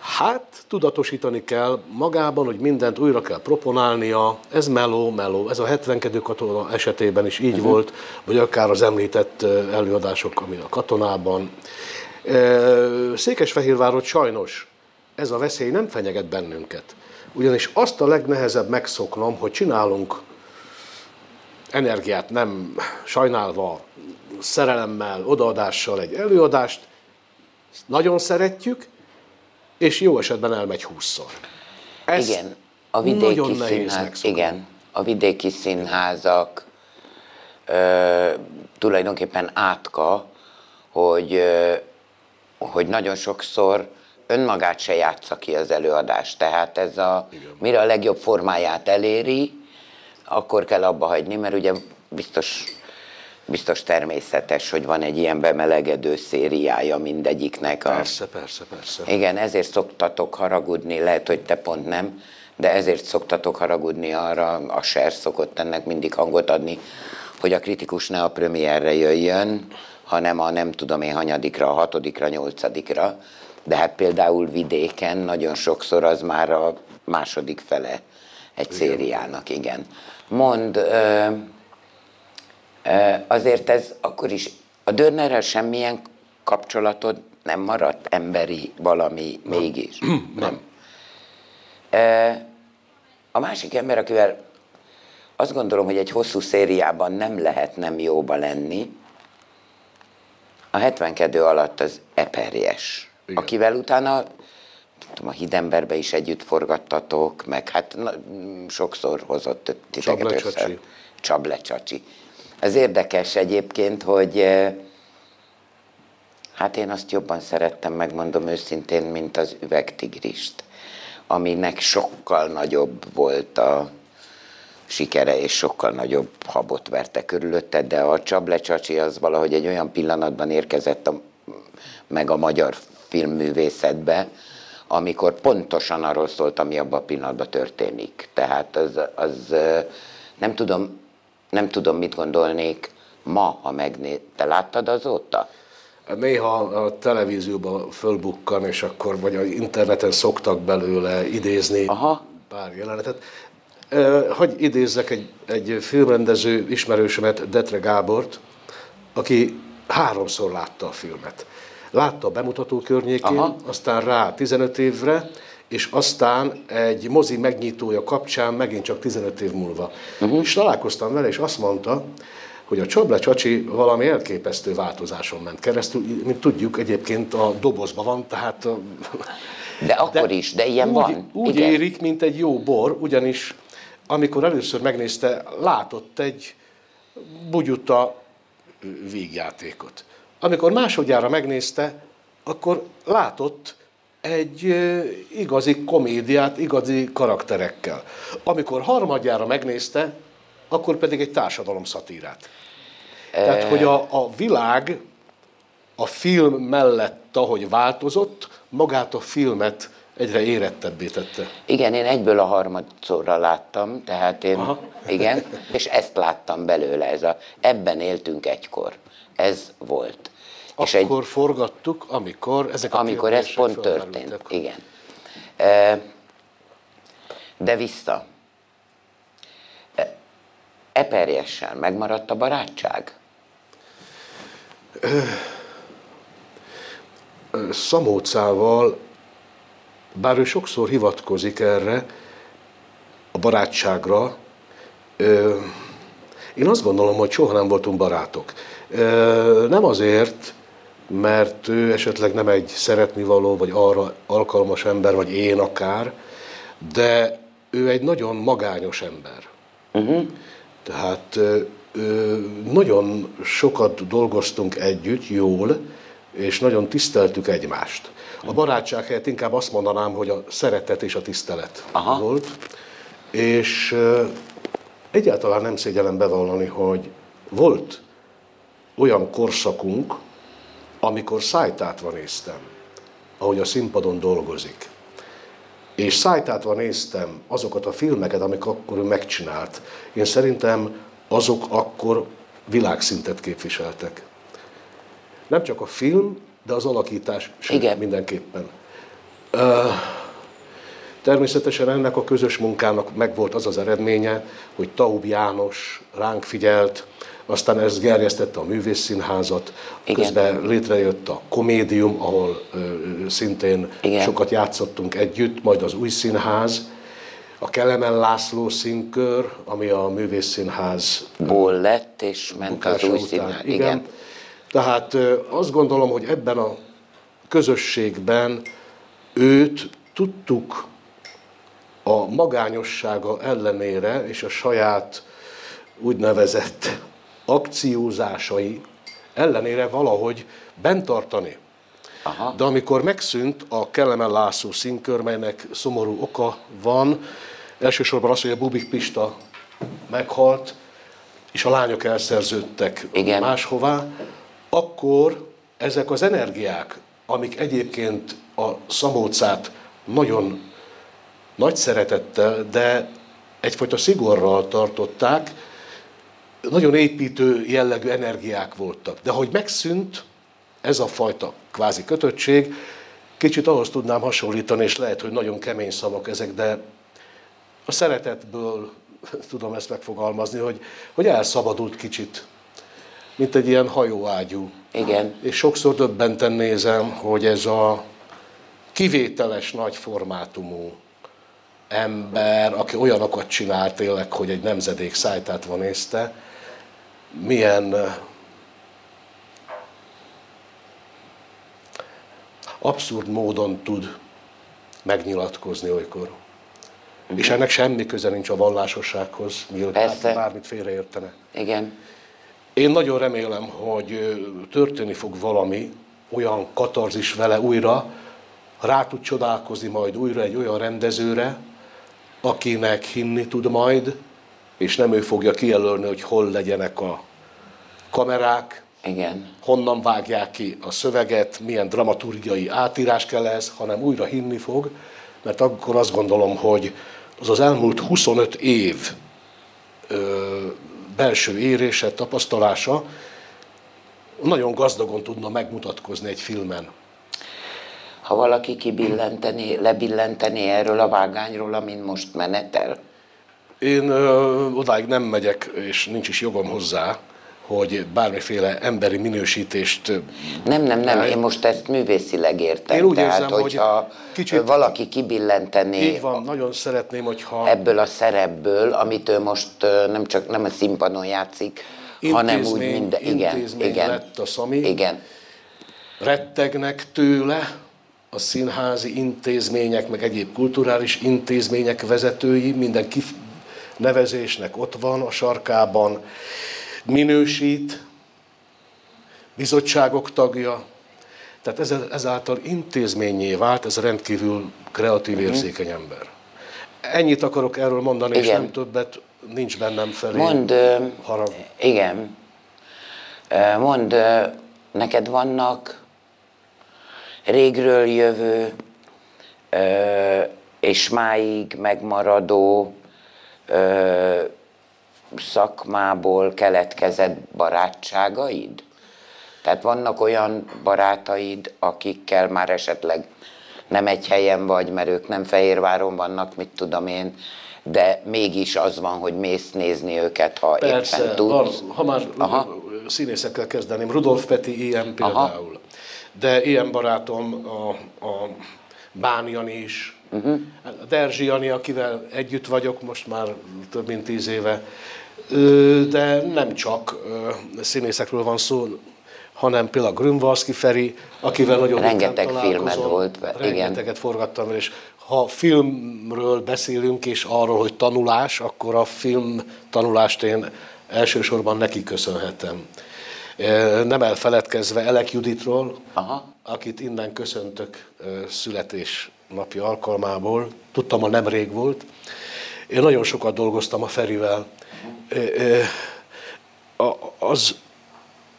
[0.06, 6.20] hát tudatosítani kell magában, hogy mindent újra kell proponálnia, ez meló, meló, ez a 72
[6.20, 7.70] katona esetében is így uh-huh.
[7.70, 11.50] volt, vagy akár az említett előadások, ami a katonában.
[13.16, 14.68] Székesfehérvárot sajnos
[15.16, 16.96] ez a veszély nem fenyeget bennünket.
[17.34, 20.16] Ugyanis azt a legnehezebb megszoknom, hogy csinálunk
[21.70, 23.82] energiát nem sajnálva,
[24.40, 26.80] szerelemmel, odaadással egy előadást,
[27.86, 28.88] nagyon szeretjük,
[29.78, 31.32] és jó esetben elmegy húszszor.
[32.06, 32.56] Ez igen,
[32.92, 36.66] a vidéki színház, igen, a vidéki színházak
[37.66, 38.32] ö,
[38.78, 40.26] tulajdonképpen átka,
[40.92, 41.74] hogy, ö,
[42.58, 43.88] hogy nagyon sokszor
[44.28, 46.38] önmagát se játsza ki az előadás.
[46.38, 47.28] Tehát ez a,
[47.60, 49.54] mire a legjobb formáját eléri,
[50.26, 51.74] akkor kell abba hagyni, mert ugye
[52.10, 52.64] biztos,
[53.46, 57.86] biztos természetes, hogy van egy ilyen bemelegedő szériája mindegyiknek.
[57.86, 57.90] A...
[57.90, 59.04] Persze, persze, persze.
[59.08, 62.22] Igen, ezért szoktatok haragudni, lehet, hogy te pont nem,
[62.56, 66.80] de ezért szoktatok haragudni arra, a SER szokott ennek mindig hangot adni,
[67.40, 69.68] hogy a kritikus ne a premierre jöjjön,
[70.04, 73.20] hanem a nem tudom én hanyadikra, a hatodikra, nyolcadikra,
[73.64, 78.00] de hát például vidéken nagyon sokszor az már a második fele
[78.56, 78.78] egy igen.
[78.78, 79.86] szériának, igen.
[80.28, 81.28] Mond, ö,
[83.28, 84.50] azért ez akkor is,
[84.84, 86.02] a Dörnerrel semmilyen
[86.44, 89.60] kapcsolatod nem maradt, emberi valami nem.
[89.60, 90.00] mégis?
[90.36, 90.62] Nem.
[93.32, 94.44] A másik ember, akivel
[95.36, 98.98] azt gondolom, hogy egy hosszú szériában nem lehet nem jóba lenni,
[100.70, 103.44] a 72 alatt az Eperjes, Igen.
[103.44, 104.24] akivel utána
[105.14, 108.12] tudom, a Hidemberbe is együtt forgattatok, meg hát na,
[108.68, 110.70] sokszor hozott titeket össze.
[111.22, 112.04] Csablecsacsi.
[112.60, 114.48] Ez érdekes egyébként, hogy
[116.54, 120.64] hát én azt jobban szerettem, megmondom őszintén, mint az üvegtigrist
[121.28, 123.90] aminek sokkal nagyobb volt a
[124.86, 130.52] sikere, és sokkal nagyobb habot verte körülötte, de a Csablecsacsi az valahogy egy olyan pillanatban
[130.52, 131.22] érkezett a,
[132.08, 132.76] meg a magyar
[133.08, 134.28] filmművészetbe,
[134.88, 138.30] amikor pontosan arról szólt, ami abban a pillanatban történik.
[138.34, 139.56] Tehát az, az
[140.38, 141.00] nem tudom,
[141.56, 142.90] nem tudom, mit gondolnék
[143.24, 144.20] ma, ha megné...
[144.36, 145.50] Te láttad azóta?
[146.16, 152.22] Néha a televízióban fölbukkan, és akkor vagy a interneten szoktak belőle idézni Aha.
[152.48, 153.24] pár jelenetet.
[154.38, 158.40] Hogy idézzek egy, egy filmrendező ismerősömet, Detre Gábort,
[159.14, 161.46] aki háromszor látta a filmet.
[161.92, 163.56] Látta a bemutató környékén, Aha.
[163.66, 165.30] aztán rá 15 évre,
[165.76, 169.92] és aztán egy mozi megnyitója kapcsán megint csak 15 év múlva.
[170.20, 170.40] Uh-huh.
[170.40, 172.06] És találkoztam vele, és azt mondta,
[172.66, 178.28] hogy a Csoble Csacsi valami elképesztő változáson ment keresztül, mint tudjuk, egyébként a dobozban van,
[178.28, 178.68] tehát...
[179.86, 181.30] De akkor de is, de ilyen úgy, van.
[181.34, 181.72] Úgy Igen.
[181.72, 183.56] érik, mint egy jó bor, ugyanis
[184.08, 186.56] amikor először megnézte, látott egy
[187.50, 188.22] bugyuta
[189.12, 190.04] vígjátékot.
[190.40, 192.04] Amikor másodjára megnézte,
[192.44, 193.76] akkor látott
[194.26, 194.76] egy
[195.28, 198.04] igazi komédiát, igazi karakterekkel.
[198.44, 200.14] Amikor harmadjára megnézte,
[200.68, 202.50] akkor pedig egy társadalom szatírát.
[203.32, 205.00] Tehát, hogy a, a világ
[205.96, 211.50] a film mellett, ahogy változott, magát a filmet egyre érettebbé tette.
[211.66, 214.80] Igen, én egyből a harmadszorra láttam, tehát én, Aha.
[215.08, 218.94] igen, és ezt láttam belőle, ez a, ebben éltünk egykor.
[219.36, 220.30] Ez volt.
[220.76, 224.84] Akkor és egy, forgattuk, amikor ezek a Amikor ez pont történt, igen.
[227.58, 228.26] De vissza.
[230.92, 233.18] Eperjessel megmaradt a barátság?
[237.70, 238.98] Szamócával,
[240.14, 242.06] bár ő sokszor hivatkozik erre,
[243.32, 244.36] a barátságra,
[246.54, 248.54] én azt gondolom, hogy soha nem voltunk barátok.
[249.70, 250.54] Nem azért,
[251.08, 256.14] mert ő esetleg nem egy szeretnivaló, vagy arra alkalmas ember, vagy én akár,
[256.94, 257.40] de
[257.70, 259.48] ő egy nagyon magányos ember.
[259.92, 260.26] Uh-huh.
[260.84, 261.40] Tehát
[262.72, 265.80] nagyon sokat dolgoztunk együtt, jól,
[266.32, 268.12] és nagyon tiszteltük egymást.
[268.46, 272.20] A barátság helyett inkább azt mondanám, hogy a szeretet és a tisztelet Aha.
[272.20, 272.48] volt.
[273.32, 273.96] És
[275.12, 277.10] egyáltalán nem szégyellem bevallani, hogy
[277.50, 278.02] volt
[278.96, 280.14] olyan korszakunk,
[281.00, 282.60] amikor szájtátva néztem,
[283.38, 284.90] ahogy a színpadon dolgozik.
[285.96, 289.82] És szájtátva néztem azokat a filmeket, amik akkor ő megcsinált.
[290.14, 292.26] Én szerintem azok akkor
[292.66, 294.24] világszintet képviseltek.
[295.48, 297.98] Nem csak a film, de az alakítás Igen.
[297.98, 298.70] mindenképpen.
[299.54, 299.92] Uh,
[301.26, 307.06] Természetesen ennek a közös munkának megvolt az az eredménye, hogy Taub János ránk figyelt,
[307.46, 309.74] aztán ez gerjesztette a művészszínházat,
[310.04, 310.16] Igen.
[310.24, 312.80] közben létrejött a komédium, ahol ö,
[313.30, 314.22] szintén Igen.
[314.22, 316.90] sokat játszottunk együtt, majd az új színház,
[317.60, 323.26] a Kelemen László színkör, ami a művészszínház Ból lett, és ment az új után.
[323.28, 323.62] színház.
[323.64, 323.74] Igen.
[323.74, 324.06] Igen.
[324.72, 326.76] Tehát ö, azt gondolom, hogy ebben a
[327.48, 328.62] közösségben
[329.34, 330.86] őt tudtuk
[332.04, 335.24] a magányossága ellenére és a saját
[336.00, 336.90] úgynevezett
[337.46, 338.82] akciózásai
[339.34, 340.46] ellenére valahogy
[340.82, 341.58] bent tartani.
[342.24, 342.54] Aha.
[342.58, 347.26] De amikor megszűnt a Kellemen László színkör, melynek szomorú oka van,
[347.80, 349.36] elsősorban az, hogy a Bubik Pista
[350.10, 350.76] meghalt,
[351.52, 353.42] és a lányok elszerződtek Igen.
[353.42, 354.08] máshová,
[354.70, 359.72] akkor ezek az energiák, amik egyébként a Szamócát
[360.04, 360.72] nagyon
[361.56, 363.10] nagy szeretettel, de
[363.60, 365.52] egyfajta szigorral tartották,
[366.70, 369.18] nagyon építő jellegű energiák voltak.
[369.24, 370.24] De hogy megszűnt
[370.82, 372.74] ez a fajta kvázi kötöttség,
[373.38, 376.80] kicsit ahhoz tudnám hasonlítani, és lehet, hogy nagyon kemény szavak ezek, de
[377.86, 378.92] a szeretetből
[379.50, 380.80] tudom ezt megfogalmazni, hogy,
[381.14, 382.46] hogy elszabadult kicsit,
[383.36, 384.72] mint egy ilyen hajóágyú.
[384.92, 385.36] Igen.
[385.42, 388.04] És sokszor döbbenten nézem, hogy ez a
[388.92, 390.92] kivételes nagy formátumú
[391.88, 396.34] ember, aki olyanokat csinál tényleg, hogy egy nemzedék szájtát van nézte,
[397.42, 398.16] milyen
[402.80, 404.18] abszurd módon tud
[405.04, 406.30] megnyilatkozni olykor.
[407.36, 411.34] És ennek semmi köze nincs a vallásossághoz, bárki bármit félreértene.
[411.52, 411.98] Igen.
[412.74, 414.36] Én nagyon remélem, hogy
[414.72, 415.94] történni fog valami,
[416.30, 418.06] olyan katarzis vele újra,
[418.82, 421.58] rá tud csodálkozni majd újra egy olyan rendezőre,
[422.42, 424.16] akinek hinni tud majd,
[424.78, 427.24] és nem ő fogja kijelölni, hogy hol legyenek a
[428.16, 429.50] kamerák, Igen.
[429.62, 434.90] honnan vágják ki a szöveget, milyen dramaturgiai átírás kell ez, hanem újra hinni fog,
[435.42, 436.94] mert akkor azt gondolom, hogy
[437.40, 439.12] az az elmúlt 25 év
[440.08, 440.68] ö,
[441.16, 443.04] belső érése, tapasztalása
[444.44, 446.88] nagyon gazdagon tudna megmutatkozni egy filmen.
[448.22, 452.98] Ha valaki kibillenteni, lebillenteni erről a vágányról, amin most menetel,
[453.80, 457.20] Én ö, odáig nem megyek, és nincs is jogom hozzá,
[457.68, 460.12] hogy bármiféle emberi minősítést
[460.66, 462.98] Nem, nem, nem, én most ezt művészileg értem.
[462.98, 468.00] Én úgy Tehát, érzem, hogy hogyha kicsit- valaki kibillentené így van, nagyon szeretném, hogyha ebből
[468.00, 469.68] a szerepből, amit ő most
[470.12, 471.84] nem csak nem a színpadon játszik,
[472.32, 473.22] hanem úgy minden...
[473.22, 474.10] Igen, intézmény igen.
[474.10, 474.78] lett a Szami.
[474.78, 475.22] Igen,
[476.20, 477.78] rettegnek tőle
[478.30, 483.08] a színházi intézmények, meg egyéb kulturális intézmények vezetői, minden
[483.98, 486.22] nevezésnek ott van a sarkában,
[487.06, 488.04] minősít,
[489.56, 490.84] bizottságok tagja,
[491.62, 496.30] tehát ez, ezáltal intézményé vált ez rendkívül kreatív, érzékeny ember.
[497.02, 498.48] Ennyit akarok erről mondani, és Mhm.
[498.48, 498.62] Igen.
[498.62, 499.22] nem többet,
[499.54, 501.54] nincs bennem felé Mondd, ö, harag.
[501.82, 502.36] igen,
[503.50, 504.42] ö,
[504.92, 506.04] neked vannak
[507.46, 508.74] régről jövő
[510.80, 512.94] és máig megmaradó
[515.40, 518.84] szakmából keletkezett barátságaid?
[519.62, 523.28] Tehát vannak olyan barátaid, akikkel már esetleg
[523.88, 527.36] nem egy helyen vagy, mert ők nem Fehérváron vannak, mit tudom én,
[527.84, 531.80] de mégis az van, hogy mész nézni őket, ha Persze, éppen tudsz.
[531.80, 532.76] van, ha már Aha.
[533.08, 535.80] színészekkel kezdeném, Rudolf Peti ilyen például.
[536.40, 537.90] De ilyen barátom a,
[538.26, 538.50] a
[539.12, 540.60] Bán Jani is, uh-huh.
[540.84, 543.54] a Derzsi Jani, akivel együtt vagyok most már
[543.92, 544.82] több mint tíz éve.
[546.10, 547.16] De nem csak
[547.82, 548.88] színészekről van szó,
[549.54, 553.10] hanem például Grünwalski Feri, akivel nagyon Rengeteg találkozom.
[553.10, 553.54] volt, igen.
[553.58, 554.92] Rengeteget forgattam, és
[555.26, 560.70] ha filmről beszélünk, és arról, hogy tanulás, akkor a film tanulást én
[561.08, 562.86] elsősorban neki köszönhetem.
[564.06, 566.54] Nem elfeledkezve Elek Juditról, Aha.
[566.64, 568.12] akit innen köszöntök
[568.50, 570.68] születésnapja alkalmából.
[570.92, 572.06] Tudtam, hogy nemrég volt.
[572.88, 574.66] Én nagyon sokat dolgoztam a Ferivel.
[577.40, 577.76] Az,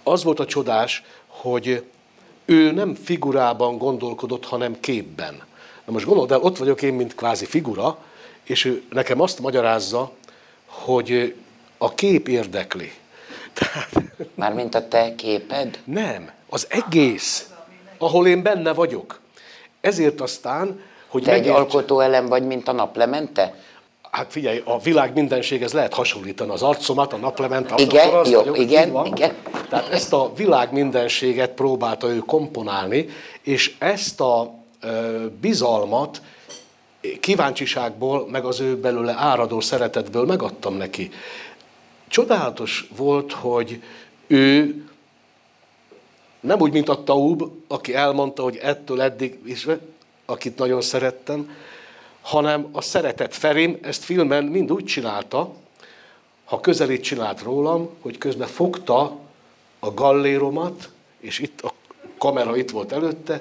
[0.03, 1.85] az volt a csodás, hogy
[2.45, 5.35] ő nem figurában gondolkodott, hanem képben.
[5.85, 7.99] Na most gondolod el, ott vagyok én, mint kvázi figura,
[8.43, 10.11] és ő nekem azt magyarázza,
[10.67, 11.35] hogy
[11.79, 12.93] a kép érdekli.
[13.53, 13.91] Tehát
[14.35, 15.79] Mármint a te képed?
[15.85, 17.51] nem, az egész,
[17.99, 19.21] ahol én benne vagyok.
[19.81, 23.55] Ezért aztán hogy Te egy megérts- alkotóelem vagy, mint a naplemente?
[24.17, 28.39] Hát figyelj, a világ mindenséghez lehet hasonlítani az arcomat, a naplement, Igen, akkor az jó,
[28.39, 29.07] vagyok, igen, van.
[29.07, 29.35] igen.
[29.69, 33.09] Tehát ezt a világ mindenséget próbálta ő komponálni,
[33.43, 36.23] és ezt a ö, bizalmat
[37.21, 41.11] kíváncsiságból, meg az ő belőle áradó szeretetből megadtam neki.
[42.09, 43.83] Csodálatos volt, hogy
[44.27, 44.85] ő
[46.41, 49.67] nem úgy, mint a Taub, aki elmondta, hogy ettől eddig is,
[50.27, 51.51] akit nagyon szerettem,
[52.27, 55.53] hanem a szeretet Ferim ezt filmen mind úgy csinálta,
[56.45, 59.18] ha közelít csinált rólam, hogy közben fogta
[59.79, 60.89] a galléromat,
[61.20, 61.72] és itt a
[62.18, 63.41] kamera itt volt előtte,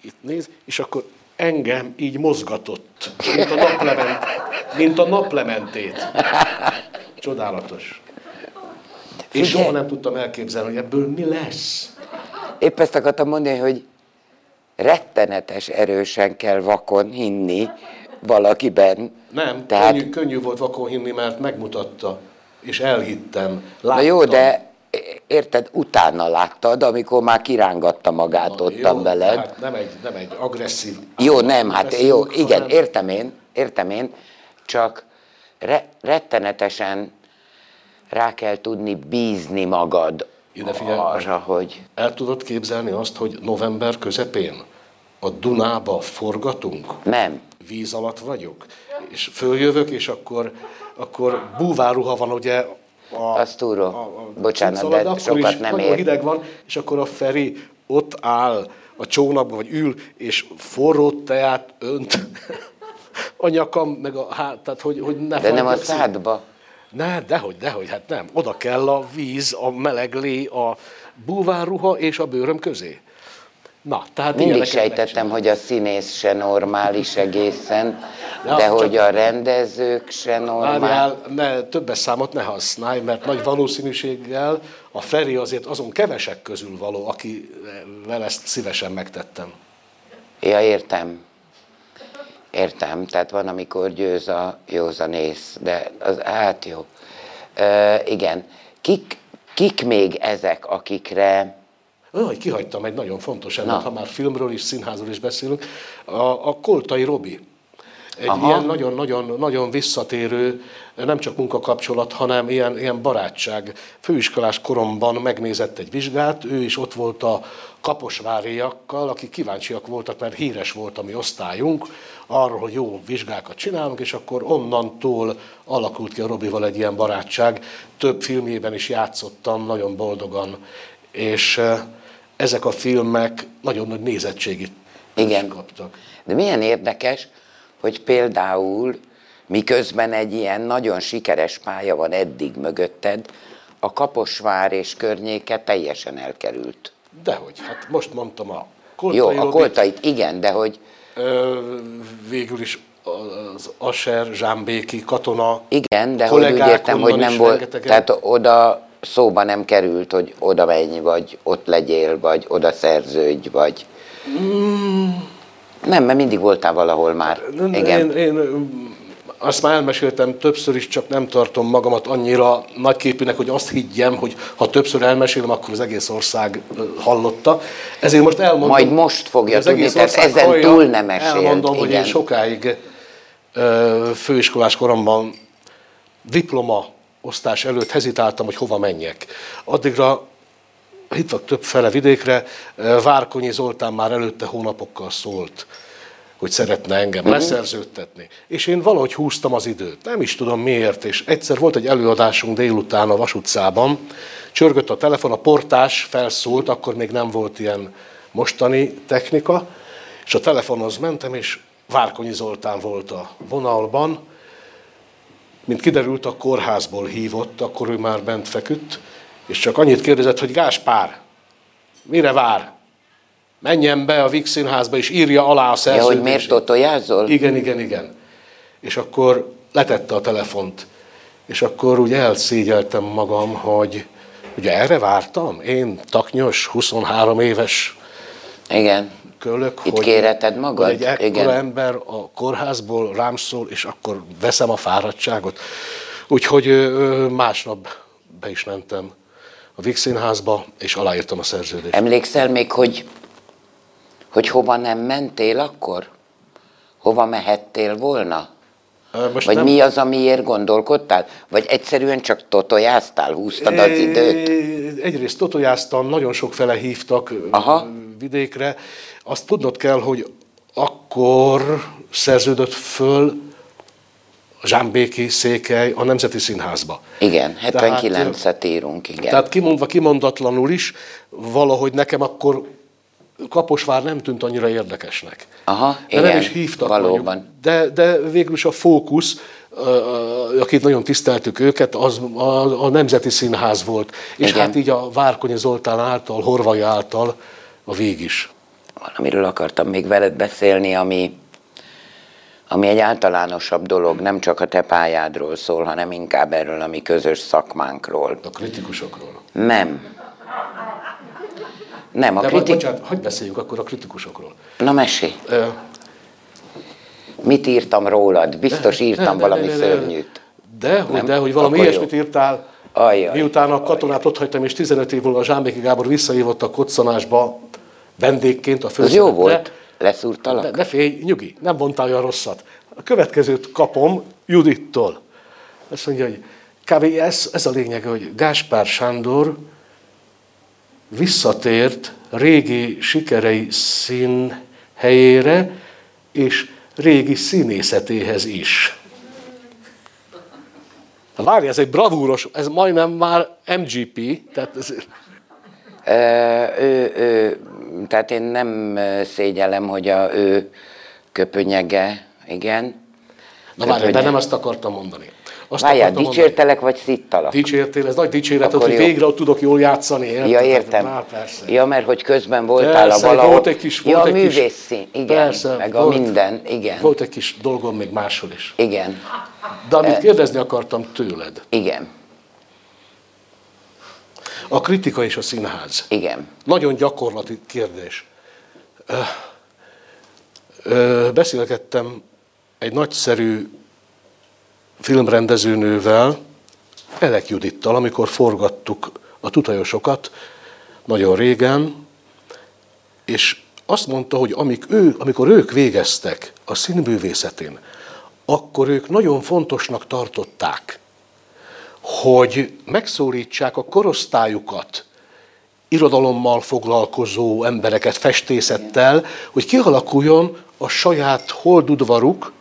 [0.00, 1.04] itt néz, és akkor
[1.36, 4.24] engem így mozgatott, mint a, naplement,
[4.76, 6.06] mint a naplementét.
[7.14, 8.02] Csodálatos.
[9.32, 11.96] És soha nem tudtam elképzelni, hogy ebből mi lesz.
[12.58, 13.84] Épp ezt akartam mondani, hogy
[14.76, 17.68] rettenetes erősen kell vakon hinni
[18.26, 19.14] valakiben.
[19.30, 22.18] Nem, Tehát, könnyű, könnyű volt vakon hinni, mert megmutatta,
[22.60, 23.50] és elhittem.
[23.80, 24.04] na Láttam.
[24.04, 24.72] jó, de
[25.26, 29.36] érted, utána láttad, amikor már kirángatta magát ottan Jó, veled.
[29.36, 30.96] Hát nem egy, nem egy agresszív...
[31.18, 34.12] Jó, nem, hát jó, igen, hanem- értem én, értem én,
[34.66, 35.04] csak
[35.58, 37.12] re, rettenetesen
[38.10, 40.98] rá kell tudni bízni magad Ide figyelj.
[40.98, 44.62] arra, hogy El tudod képzelni azt, hogy november közepén
[45.20, 46.86] a Dunába forgatunk?
[47.02, 47.40] nem.
[47.68, 48.66] Víz alatt vagyok,
[49.08, 50.52] és följövök, és akkor,
[50.96, 52.66] akkor búváruha van ugye
[53.10, 53.92] a, Az túró.
[54.40, 55.96] Bocsánat, cucc de alatt, akkor sokat is nem ér.
[55.96, 61.74] hideg van, és akkor a Feri ott áll a csónakban, vagy ül, és forró teát
[61.78, 62.18] önt
[63.36, 66.42] a nyakam, meg a hát, tehát hogy, hogy ne De nem a szádba.
[66.90, 68.26] Ne, dehogy, dehogy, hát nem.
[68.32, 70.76] Oda kell a víz, a meleg lé, a
[71.26, 73.00] búvárruha és a bőröm közé.
[73.84, 78.04] Na, tehát Mindig sejtettem, hogy a színész se normális egészen,
[78.44, 80.78] de csak- hogy a rendezők se normál.
[80.80, 84.60] Várjál, ne, többes számot ne használj, mert nagy valószínűséggel
[84.92, 89.52] a Feri azért azon kevesek közül való, akivel ezt szívesen megtettem.
[90.40, 91.24] Ja, értem.
[92.50, 96.84] Értem, tehát van, amikor győz a józanész, de az, hát jó.
[97.56, 98.44] Ö, igen.
[98.80, 99.16] Kik,
[99.54, 101.56] kik még ezek, akikre...
[102.14, 105.64] Olyan, kihagytam egy nagyon fontos elemet, ha már filmről és színházról is beszélünk.
[106.04, 107.40] A, a Koltai Robi.
[108.18, 108.46] Egy Aha.
[108.46, 110.62] ilyen nagyon-nagyon nagyon visszatérő,
[110.94, 113.72] nem csak munkakapcsolat, hanem ilyen, ilyen barátság.
[114.00, 117.42] Főiskolás koromban megnézett egy vizsgát, ő is ott volt a
[117.80, 121.86] kaposváriakkal, akik kíváncsiak voltak, mert híres volt a mi osztályunk,
[122.26, 127.64] arról, hogy jó vizsgákat csinálunk, és akkor onnantól alakult ki a Robival egy ilyen barátság.
[127.98, 130.56] Több filmjében is játszottam, nagyon boldogan,
[131.10, 131.80] és eh,
[132.36, 134.72] ezek a filmek nagyon nagy nézettségit
[135.14, 135.48] Igen.
[135.48, 135.98] kaptak.
[136.24, 137.28] De milyen érdekes,
[137.80, 138.98] hogy például
[139.46, 143.26] miközben egy ilyen nagyon sikeres pálya van eddig mögötted,
[143.78, 146.92] a Kaposvár és környéke teljesen elkerült.
[147.22, 148.66] Dehogy, hát most mondtam a
[148.96, 150.78] Koltai Jó, a koltait igen, de hogy
[151.14, 151.58] ö,
[152.28, 152.82] végül is
[153.54, 159.44] az Asser, Zsámbéki, katona, igen, de hogy úgy értem, hogy nem volt, tehát oda szóba
[159.44, 163.86] nem került, hogy oda menj, vagy ott legyél, vagy oda szerződj, vagy...
[165.86, 167.40] Nem, mert mindig voltál valahol már.
[167.72, 168.10] Igen.
[168.10, 168.38] Én, én
[169.38, 174.36] azt már elmeséltem többször is, csak nem tartom magamat annyira nagyképűnek, hogy azt higgyem, hogy
[174.56, 176.60] ha többször elmesélem, akkor az egész ország
[176.96, 177.60] hallotta.
[178.00, 178.68] Ezért most elmondom.
[178.68, 180.68] Majd most fogja az tudni, tehát ezen hallja.
[180.68, 182.04] túl nem mesélt, Elmondom, hogy én igen.
[182.04, 182.76] sokáig
[184.14, 185.32] főiskolás koromban
[186.22, 186.86] diploma
[187.24, 189.26] osztás előtt hezitáltam, hogy hova menjek.
[189.64, 190.26] Addigra
[191.08, 192.44] hittak több fele vidékre,
[193.02, 195.66] Várkonyi Zoltán már előtte hónapokkal szólt,
[196.36, 198.28] hogy szeretne engem leszerződtetni.
[198.46, 200.04] És én valahogy húztam az időt.
[200.04, 201.04] Nem is tudom miért.
[201.04, 203.98] És egyszer volt egy előadásunk délután a Vas utcában,
[204.52, 207.94] csörgött a telefon, a portás felszólt, akkor még nem volt ilyen
[208.30, 209.68] mostani technika,
[210.24, 214.18] és a telefonhoz mentem, és Várkonyi Zoltán volt a vonalban,
[215.64, 219.00] mint kiderült, a kórházból hívott, akkor ő már bent feküdt,
[219.46, 221.18] és csak annyit kérdezett, hogy Gáspár,
[222.02, 222.72] mire vár?
[223.58, 226.12] Menjen be a Vix Színházba, és írja alá a Ja, szerződést.
[226.12, 227.28] hogy miért totojázol?
[227.28, 228.14] Igen, igen, igen.
[228.80, 230.86] És akkor letette a telefont,
[231.46, 234.06] és akkor úgy elszégyeltem magam, hogy
[234.58, 235.60] ugye erre vártam?
[235.60, 237.98] Én, taknyos, 23 éves
[238.70, 239.10] Igen.
[239.44, 240.86] Kölök, Itt hogy, kéreted magad?
[240.86, 241.50] hogy egy ekkora Igen.
[241.50, 245.58] ember a kórházból rám szól, és akkor veszem a fáradtságot.
[246.28, 246.66] Úgyhogy
[247.30, 247.88] másnap
[248.40, 249.10] be is mentem
[249.74, 251.94] a Vix Színházba, és aláírtam a szerződést.
[251.94, 253.04] Emlékszel még, hogy,
[254.28, 256.08] hogy hova nem mentél akkor?
[256.98, 258.48] hova mehettél volna?
[259.32, 261.26] Most Vagy nem- mi az, amiért gondolkodtál?
[261.48, 264.48] Vagy egyszerűen csak totojáztál, húztad az időt?
[265.02, 267.86] Egyrészt totojáztam, nagyon sok fele hívtak Aha.
[268.18, 268.76] vidékre.
[269.24, 270.32] Azt tudnod kell, hogy
[270.74, 273.42] akkor szerződött föl
[274.64, 277.00] Zsámbéki székely a Nemzeti Színházba.
[277.18, 279.30] Igen, Tehát, 79-et írunk, igen.
[279.30, 280.92] Tehát kimondva, kimondatlanul is,
[281.28, 282.62] valahogy nekem akkor
[283.48, 285.46] Kaposvár nem tűnt annyira érdekesnek.
[285.64, 287.22] Aha, de nem igen, is hívtak valóban.
[287.22, 287.46] mondjuk.
[287.62, 289.40] De, de végül is a fókusz,
[290.60, 294.12] akit nagyon tiszteltük őket, az a, a Nemzeti Színház volt.
[294.36, 294.60] És Igen.
[294.60, 297.36] hát így a Várkonyi Zoltán által, Horvai által
[297.84, 298.53] a vég is.
[299.06, 301.38] Valamiről akartam még veled beszélni, ami,
[302.68, 307.02] ami egy általánosabb dolog, nem csak a te pályádról szól, hanem inkább erről a mi
[307.02, 308.38] közös szakmánkról.
[308.44, 309.40] A kritikusokról.
[309.52, 310.06] Nem.
[312.12, 312.74] Nem, a De kritik...
[312.74, 314.54] bocsánat, hagyd beszéljünk akkor a kritikusokról.
[314.78, 315.64] Na mesélj, Ö,
[317.42, 318.58] mit írtam rólad?
[318.58, 319.84] Biztos írtam ne, valami ne, ne, ne.
[319.84, 320.40] szörnyűt.
[320.78, 321.24] De, hogy, Nem?
[321.24, 322.18] de, hogy valami Akkor ilyesmit jó.
[322.18, 326.62] írtál, Ajjaj, miután a katonát ott hagytam, és 15 év múlva a Zsámbéki Gábor visszahívott
[326.62, 327.58] a koccanásba
[328.16, 329.16] vendégként a főszerepre.
[329.16, 329.72] jó volt.
[329.98, 330.76] Ne, Leszúrtalak?
[330.76, 332.64] ne félj, nyugi, nem mondtál olyan rosszat.
[332.94, 335.20] A következőt kapom Judittól.
[335.88, 336.44] Azt mondja, hogy
[336.84, 337.02] kb.
[337.18, 339.56] Ez, ez a lényeg, hogy Gáspár Sándor
[341.08, 344.62] visszatért régi sikerei szín
[344.94, 345.70] helyére,
[346.32, 348.98] és régi színészetéhez is.
[351.36, 354.94] Várj, ez egy bravúros, ez majdnem már MGP, tehát ez,
[356.06, 356.12] Ö,
[356.78, 357.58] ő, ő,
[358.08, 358.98] tehát én nem
[359.34, 360.70] szégyellem, hogy a ő
[361.32, 362.94] köpönyege, igen.
[363.74, 365.30] na várj, de nem azt akartam mondani.
[365.68, 366.42] Azt Várjál, akartam mondani.
[366.42, 367.52] dicsértelek, vagy szittalak?
[367.52, 368.96] Dicsértél, ez nagy dicséret, hogy jó.
[368.96, 370.48] végre ott tudok jól játszani, érted?
[370.50, 371.04] Ja, értem.
[371.04, 371.64] Na, persze.
[371.72, 373.50] Ja, mert hogy közben voltál Persze, a valahol.
[373.50, 375.26] volt egy kis, volt ja, a egy kis, művészszín, igen.
[375.26, 376.98] persze, meg a volt, minden, igen.
[377.00, 378.74] Volt egy kis dolgom még máshol is.
[378.76, 379.20] Igen,
[379.88, 382.08] De amit kérdezni akartam tőled, igen,
[384.68, 386.04] a kritika és a színház.
[386.08, 386.48] igen.
[386.64, 388.26] Nagyon gyakorlati kérdés.
[389.06, 389.18] Ö,
[390.82, 392.22] ö, Beszélgettem
[392.78, 393.68] egy nagyszerű
[395.00, 396.38] filmrendezőnővel,
[397.18, 399.10] Elek Judittal, amikor forgattuk
[399.40, 400.30] a tutajosokat
[401.04, 402.06] nagyon régen,
[403.24, 407.78] és azt mondta, hogy amik ő, amikor ők végeztek a színművészetén,
[408.44, 410.98] akkor ők nagyon fontosnak tartották,
[412.04, 415.04] hogy megszólítsák a korosztályukat,
[415.88, 422.52] irodalommal foglalkozó embereket, festészettel, hogy kialakuljon a saját holdudvaruk,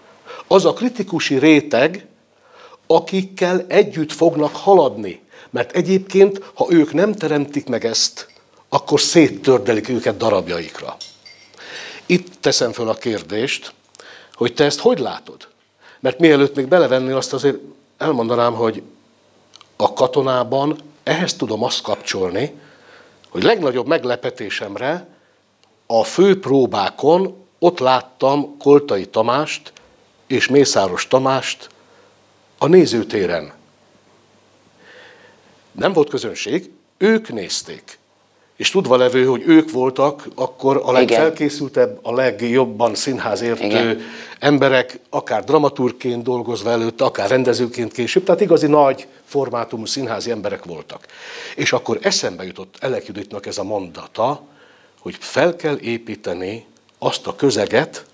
[0.48, 2.08] az a kritikusi réteg,
[2.88, 5.22] akikkel együtt fognak haladni.
[5.50, 8.28] Mert egyébként, ha ők nem teremtik meg ezt,
[8.70, 10.98] akkor széttördelik őket darabjaikra.
[12.06, 13.74] Itt teszem föl a kérdést,
[14.34, 15.48] hogy te ezt hogy látod?
[16.00, 17.58] Mert mielőtt még belevennél, azt azért
[17.98, 18.84] elmondanám, hogy
[19.76, 22.60] a katonában ehhez tudom azt kapcsolni,
[23.30, 25.08] hogy legnagyobb meglepetésemre
[25.86, 29.74] a fő próbákon ott láttam Koltai Tamást
[30.28, 31.70] és Mészáros Tamást
[32.58, 33.54] a nézőtéren.
[35.72, 38.00] Nem volt közönség, ők nézték.
[38.56, 44.02] És tudva levő, hogy ők voltak akkor a legfelkészültebb, a legjobban színházértő Igen.
[44.40, 51.06] emberek, akár dramaturgként dolgozva előtte, akár rendezőként később, tehát igazi nagy formátumú színházi emberek voltak.
[51.56, 54.42] És akkor eszembe jutott Elek Juditnak ez a mondata,
[55.00, 56.66] hogy fel kell építeni
[57.00, 58.06] azt a közeget,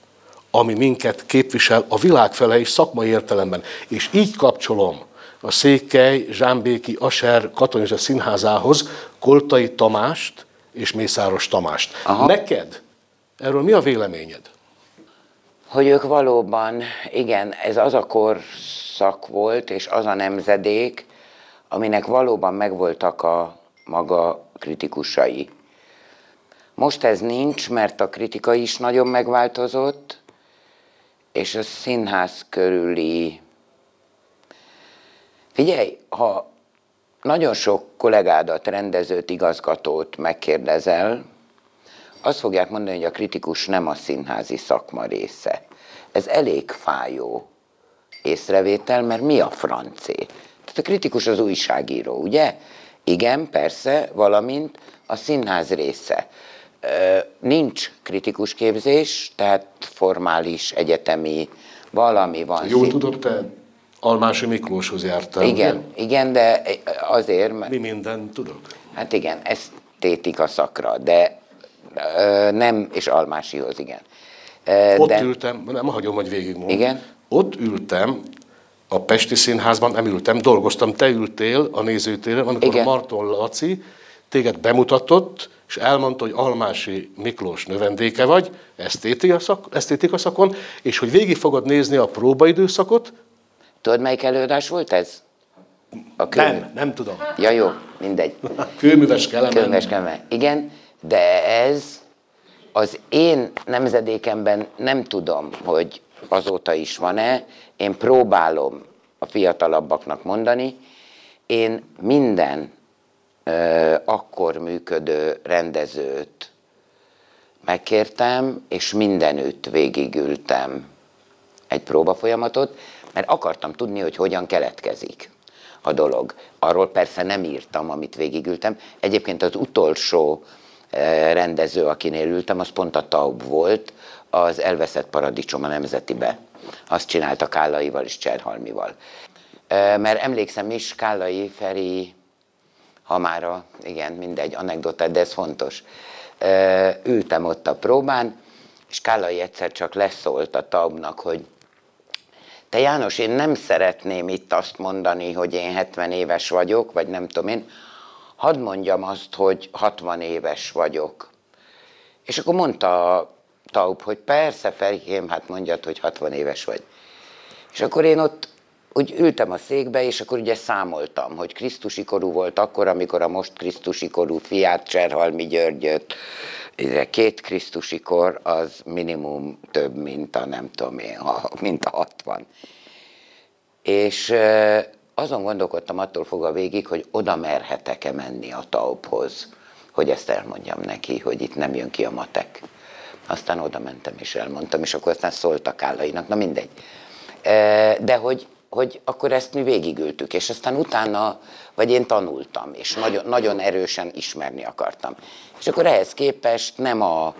[0.51, 3.63] ami minket képvisel a világ fele és szakmai értelemben.
[3.87, 5.01] És így kapcsolom
[5.41, 11.93] a Székely, Zsámbéki, Aser katonai színházához Koltai Tamást és Mészáros Tamást.
[12.05, 12.25] Aha.
[12.25, 12.81] Neked
[13.37, 14.49] erről mi a véleményed?
[15.67, 21.05] Hogy ők valóban, igen, ez az a korszak volt, és az a nemzedék,
[21.67, 25.49] aminek valóban megvoltak a maga kritikusai.
[26.73, 30.21] Most ez nincs, mert a kritika is nagyon megváltozott,
[31.31, 33.41] és a színház körüli...
[35.51, 36.51] Figyelj, ha
[37.21, 41.25] nagyon sok kollégádat, rendezőt, igazgatót megkérdezel,
[42.21, 45.65] azt fogják mondani, hogy a kritikus nem a színházi szakma része.
[46.11, 47.47] Ez elég fájó
[48.23, 50.13] észrevétel, mert mi a francé?
[50.15, 52.55] Tehát a kritikus az újságíró, ugye?
[53.03, 56.27] Igen, persze, valamint a színház része.
[57.39, 61.49] Nincs kritikus képzés, tehát formális, egyetemi
[61.91, 62.67] valami van.
[62.67, 63.43] Jól szín- tudod, te
[63.99, 65.43] Almási Miklóshoz jártál.
[65.43, 66.61] Igen, igen, de
[67.09, 68.59] azért, mert Mi mindent tudok?
[68.93, 71.39] Hát igen, esztétika szakra, de
[72.17, 73.99] ö, nem, és Almásihoz, igen.
[74.97, 75.21] Ott de...
[75.21, 76.69] ültem, nem hagyom, hogy végigmondom.
[76.69, 77.01] Igen?
[77.27, 78.21] Ott ültem,
[78.87, 82.83] a Pesti Színházban nem ültem, dolgoztam, te ültél a nézőtéren, amikor Igen.
[82.83, 83.83] Marton Laci
[84.29, 91.11] téged bemutatott, és elmondta, hogy Almási Miklós növendéke vagy, esztétika, szak, esztétika szakon, és hogy
[91.11, 93.13] végig fogod nézni a próbaidőszakot.
[93.81, 95.23] Tudod, melyik előadás volt ez?
[96.17, 96.41] A kő...
[96.41, 97.17] Nem, nem tudom.
[97.37, 97.69] Ja, jó,
[97.99, 98.35] mindegy.
[98.77, 99.53] Kőműves kelemen.
[99.53, 100.19] Kőműves kelemen.
[100.29, 100.71] Igen,
[101.01, 102.01] de ez
[102.71, 107.45] az én nemzedékemben nem tudom, hogy azóta is van-e,
[107.77, 108.83] én próbálom
[109.17, 110.77] a fiatalabbaknak mondani,
[111.45, 112.71] én minden
[113.43, 116.51] ö, akkor működő rendezőt
[117.65, 120.87] megkértem, és mindenütt végigültem
[121.67, 122.77] egy próbafolyamatot,
[123.19, 125.29] mert akartam tudni, hogy hogyan keletkezik
[125.81, 126.33] a dolog.
[126.59, 128.79] Arról persze nem írtam, amit végigültem.
[128.99, 130.43] Egyébként az utolsó
[131.33, 133.93] rendező, akinél ültem, az pont a Taub volt,
[134.29, 136.37] az Elveszett Paradicsom a Nemzetibe.
[136.87, 138.95] Azt csinálta Kállaival és Cserhalmival.
[139.97, 142.13] Mert emlékszem is, Kállai Feri,
[143.03, 145.83] ha már a, igen, mindegy, anekdota, de ez fontos.
[147.03, 148.39] Ültem ott a próbán,
[148.89, 151.45] és Kállai egyszer csak leszólt a Taubnak, hogy
[152.69, 157.27] te János, én nem szeretném itt azt mondani, hogy én 70 éves vagyok, vagy nem
[157.27, 157.69] tudom én,
[158.35, 161.29] hadd mondjam azt, hogy 60 éves vagyok.
[162.25, 163.33] És akkor mondta a
[163.65, 166.83] Taub, hogy persze, Ferikém, hát mondjad, hogy 60 éves vagy.
[167.73, 168.47] És akkor én ott
[168.93, 173.27] úgy ültem a székbe, és akkor ugye számoltam, hogy Krisztusi korú volt akkor, amikor a
[173.27, 176.15] most Krisztusi korú fiát Cserhalmi Györgyöt,
[177.09, 181.19] két Krisztusi kor az minimum több, mint a nem tudom én,
[181.61, 182.45] mint a 60.
[183.81, 184.33] És
[185.13, 189.49] azon gondolkodtam attól fogva végig, hogy oda merhetek-e menni a tauphoz,
[189.91, 192.61] hogy ezt elmondjam neki, hogy itt nem jön ki a matek.
[193.27, 196.69] Aztán oda mentem és elmondtam, és akkor aztán szóltak állainak, na mindegy.
[198.01, 201.39] De hogy, hogy akkor ezt mi végigültük, és aztán utána,
[201.75, 205.15] vagy én tanultam, és nagyon, nagyon erősen ismerni akartam.
[205.59, 207.35] És akkor ehhez képest nem a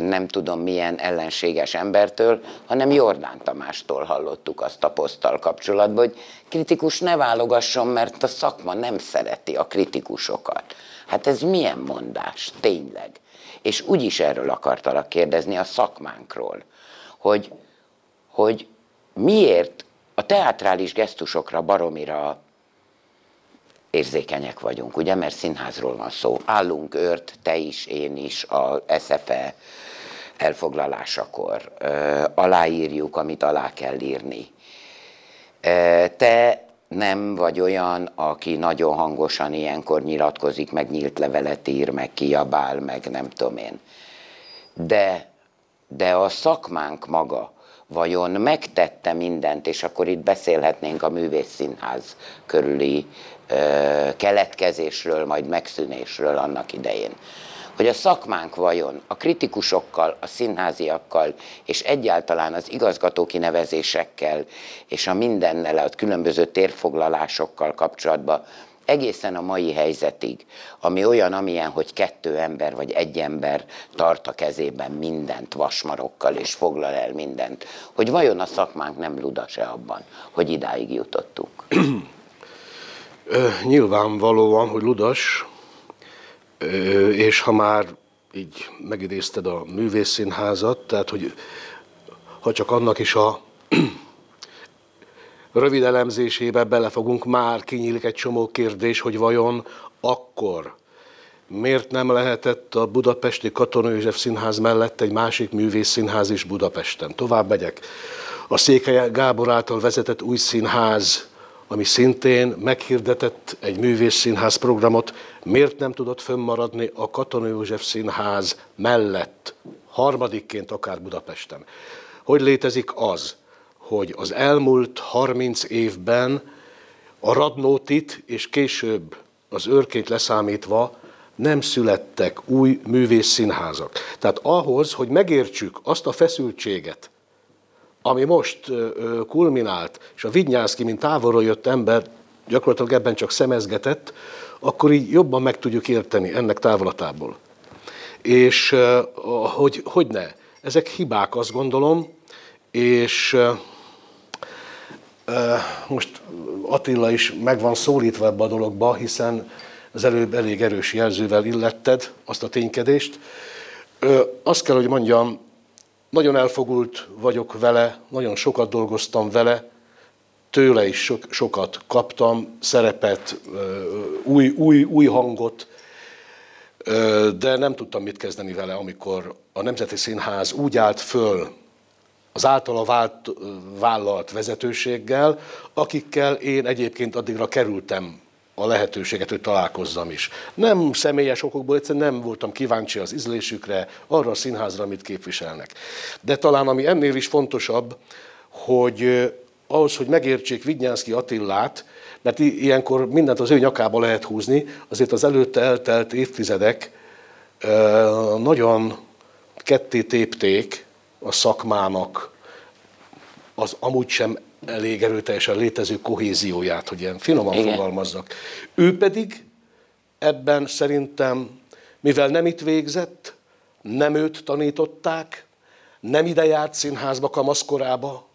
[0.00, 7.00] nem tudom milyen ellenséges embertől, hanem Jordán Tamástól hallottuk azt a poszttal kapcsolatban, hogy kritikus
[7.00, 10.64] ne válogasson, mert a szakma nem szereti a kritikusokat.
[11.06, 13.10] Hát ez milyen mondás, tényleg.
[13.62, 16.62] És úgyis erről akartalak kérdezni a szakmánkról,
[17.18, 17.52] hogy,
[18.28, 18.66] hogy
[19.16, 22.38] miért a teátrális gesztusokra baromira
[23.90, 26.38] érzékenyek vagyunk, ugye, mert színházról van szó.
[26.44, 29.54] Állunk őrt, te is, én is, a SFE
[30.36, 31.72] elfoglalásakor.
[32.34, 34.50] Aláírjuk, amit alá kell írni.
[36.16, 42.80] Te nem vagy olyan, aki nagyon hangosan ilyenkor nyilatkozik, meg nyílt levelet ír, meg kiabál,
[42.80, 43.80] meg nem tudom én.
[44.74, 45.28] De,
[45.88, 47.52] de a szakmánk maga
[47.86, 52.16] vajon megtette mindent, és akkor itt beszélhetnénk a művészszínház
[52.46, 53.06] körüli
[54.16, 57.12] keletkezésről, majd megszűnésről annak idején.
[57.76, 61.34] Hogy a szakmánk vajon a kritikusokkal, a színháziakkal,
[61.64, 64.44] és egyáltalán az igazgató kinevezésekkel,
[64.88, 68.44] és a mindennel, a különböző térfoglalásokkal kapcsolatban
[68.86, 70.46] egészen a mai helyzetig,
[70.80, 73.64] ami olyan, amilyen, hogy kettő ember vagy egy ember
[73.94, 79.68] tart a kezében mindent vasmarokkal és foglal el mindent, hogy vajon a szakmánk nem ludas-e
[79.70, 81.64] abban, hogy idáig jutottunk?
[83.64, 85.46] Nyilvánvalóan, hogy ludas,
[87.12, 87.86] és ha már
[88.32, 91.34] így megidézted a művészszínházat, tehát hogy
[92.40, 93.40] ha csak annak is a
[95.58, 99.66] rövid elemzésébe belefogunk, már kinyílik egy csomó kérdés, hogy vajon
[100.00, 100.74] akkor
[101.48, 107.14] miért nem lehetett a budapesti Katona József Színház mellett egy másik művészszínház is Budapesten.
[107.14, 107.80] Tovább megyek.
[108.48, 111.28] A Székely Gábor által vezetett új színház
[111.68, 119.54] ami szintén meghirdetett egy művészszínház programot, miért nem tudott fönnmaradni a Katona József Színház mellett,
[119.88, 121.64] harmadikként akár Budapesten.
[122.24, 123.36] Hogy létezik az,
[123.88, 126.42] hogy az elmúlt 30 évben
[127.20, 129.16] a Radnótit és később
[129.48, 130.96] az őrkét leszámítva
[131.34, 133.92] nem születtek új művészszínházak.
[134.18, 137.10] Tehát ahhoz, hogy megértsük azt a feszültséget,
[138.02, 138.70] ami most
[139.28, 142.06] kulminált, és a Vignyánszki, mint távolról jött ember,
[142.48, 144.12] gyakorlatilag ebben csak szemezgetett,
[144.58, 147.36] akkor így jobban meg tudjuk érteni ennek távlatából.
[148.22, 148.74] És
[149.54, 150.26] hogy, hogy ne?
[150.60, 152.14] Ezek hibák, azt gondolom,
[152.70, 153.36] és
[155.88, 156.20] most
[156.62, 159.50] Attila is meg van szólítva ebbe a dologba, hiszen
[159.92, 163.18] az előbb elég erős jelzővel illetted azt a ténykedést.
[164.42, 165.44] Azt kell, hogy mondjam,
[166.10, 169.68] Nagyon elfogult vagyok vele, nagyon sokat dolgoztam vele,
[170.50, 173.40] tőle is so, sokat kaptam, szerepet,
[174.22, 175.66] új, új, új hangot,
[177.38, 181.48] de nem tudtam mit kezdeni vele, amikor a Nemzeti Színház úgy állt föl
[182.36, 183.32] az általa vált,
[183.78, 185.38] vállalt vezetőséggel,
[185.74, 188.20] akikkel én egyébként addigra kerültem
[188.54, 190.30] a lehetőséget, hogy találkozzam is.
[190.54, 195.72] Nem személyes okokból, egyszerűen nem voltam kíváncsi az ízlésükre, arra a színházra, amit képviselnek.
[196.20, 197.96] De talán ami ennél is fontosabb,
[198.48, 199.32] hogy
[199.66, 201.84] ahhoz, hogy megértsék Vignyánszki Attillát,
[202.22, 206.90] mert ilyenkor mindent az ő nyakába lehet húzni, azért az előtte eltelt évtizedek
[208.38, 208.96] nagyon
[209.56, 210.85] ketté tépték
[211.26, 212.30] a szakmának
[213.54, 217.74] az amúgy sem elég erőteljesen létező kohézióját, hogy ilyen finoman Igen.
[217.74, 218.34] fogalmazzak.
[218.74, 219.44] Ő pedig
[220.18, 221.60] ebben szerintem,
[222.00, 223.34] mivel nem itt végzett,
[223.82, 225.46] nem őt tanították,
[226.00, 228.28] nem ide járt színházba kamaszkorába,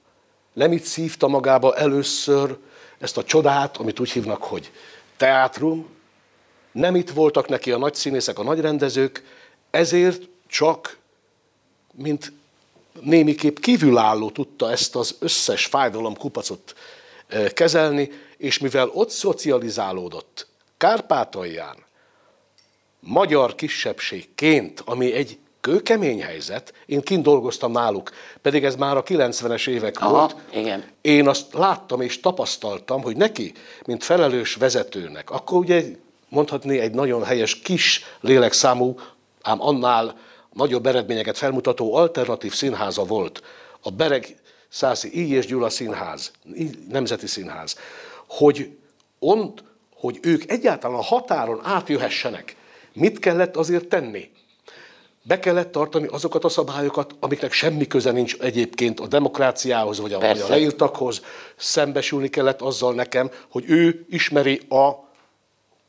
[0.54, 2.58] nem itt szívta magába először
[3.00, 4.72] ezt a csodát, amit úgy hívnak, hogy
[5.18, 5.90] teátrum,
[6.72, 9.24] nem itt voltak neki a nagy színészek, a nagy rendezők,
[9.70, 10.98] ezért csak,
[11.94, 12.34] mint
[13.00, 16.76] némiképp kívülálló tudta ezt az összes fájdalom kupacot
[17.54, 21.76] kezelni, és mivel ott szocializálódott Kárpátalján,
[23.00, 28.12] magyar kisebbségként, ami egy kőkemény helyzet, én kint dolgoztam náluk,
[28.42, 30.36] pedig ez már a 90-es évek Aha, volt.
[30.54, 30.84] Igen.
[31.02, 33.54] Én azt láttam és tapasztaltam, hogy neki,
[33.86, 35.84] mint felelős vezetőnek, akkor ugye
[36.30, 39.00] mondhatni egy nagyon helyes kis lélekszámú,
[39.42, 40.18] ám annál
[40.54, 43.42] nagyobb eredményeket felmutató alternatív színháza volt.
[43.82, 44.36] A Bereg
[44.70, 45.34] Szászi I.
[45.34, 46.32] és Gyula Színház,
[46.90, 47.78] Nemzeti Színház,
[48.28, 48.78] hogy,
[49.20, 49.64] ont,
[49.96, 52.56] hogy ők egyáltalán a határon átjöhessenek.
[52.94, 54.32] Mit kellett azért tenni?
[55.24, 60.20] Be kellett tartani azokat a szabályokat, amiknek semmi köze nincs egyébként a demokráciához, vagy a,
[60.20, 61.22] vagy a leírtakhoz.
[61.56, 65.11] Szembesülni kellett azzal nekem, hogy ő ismeri a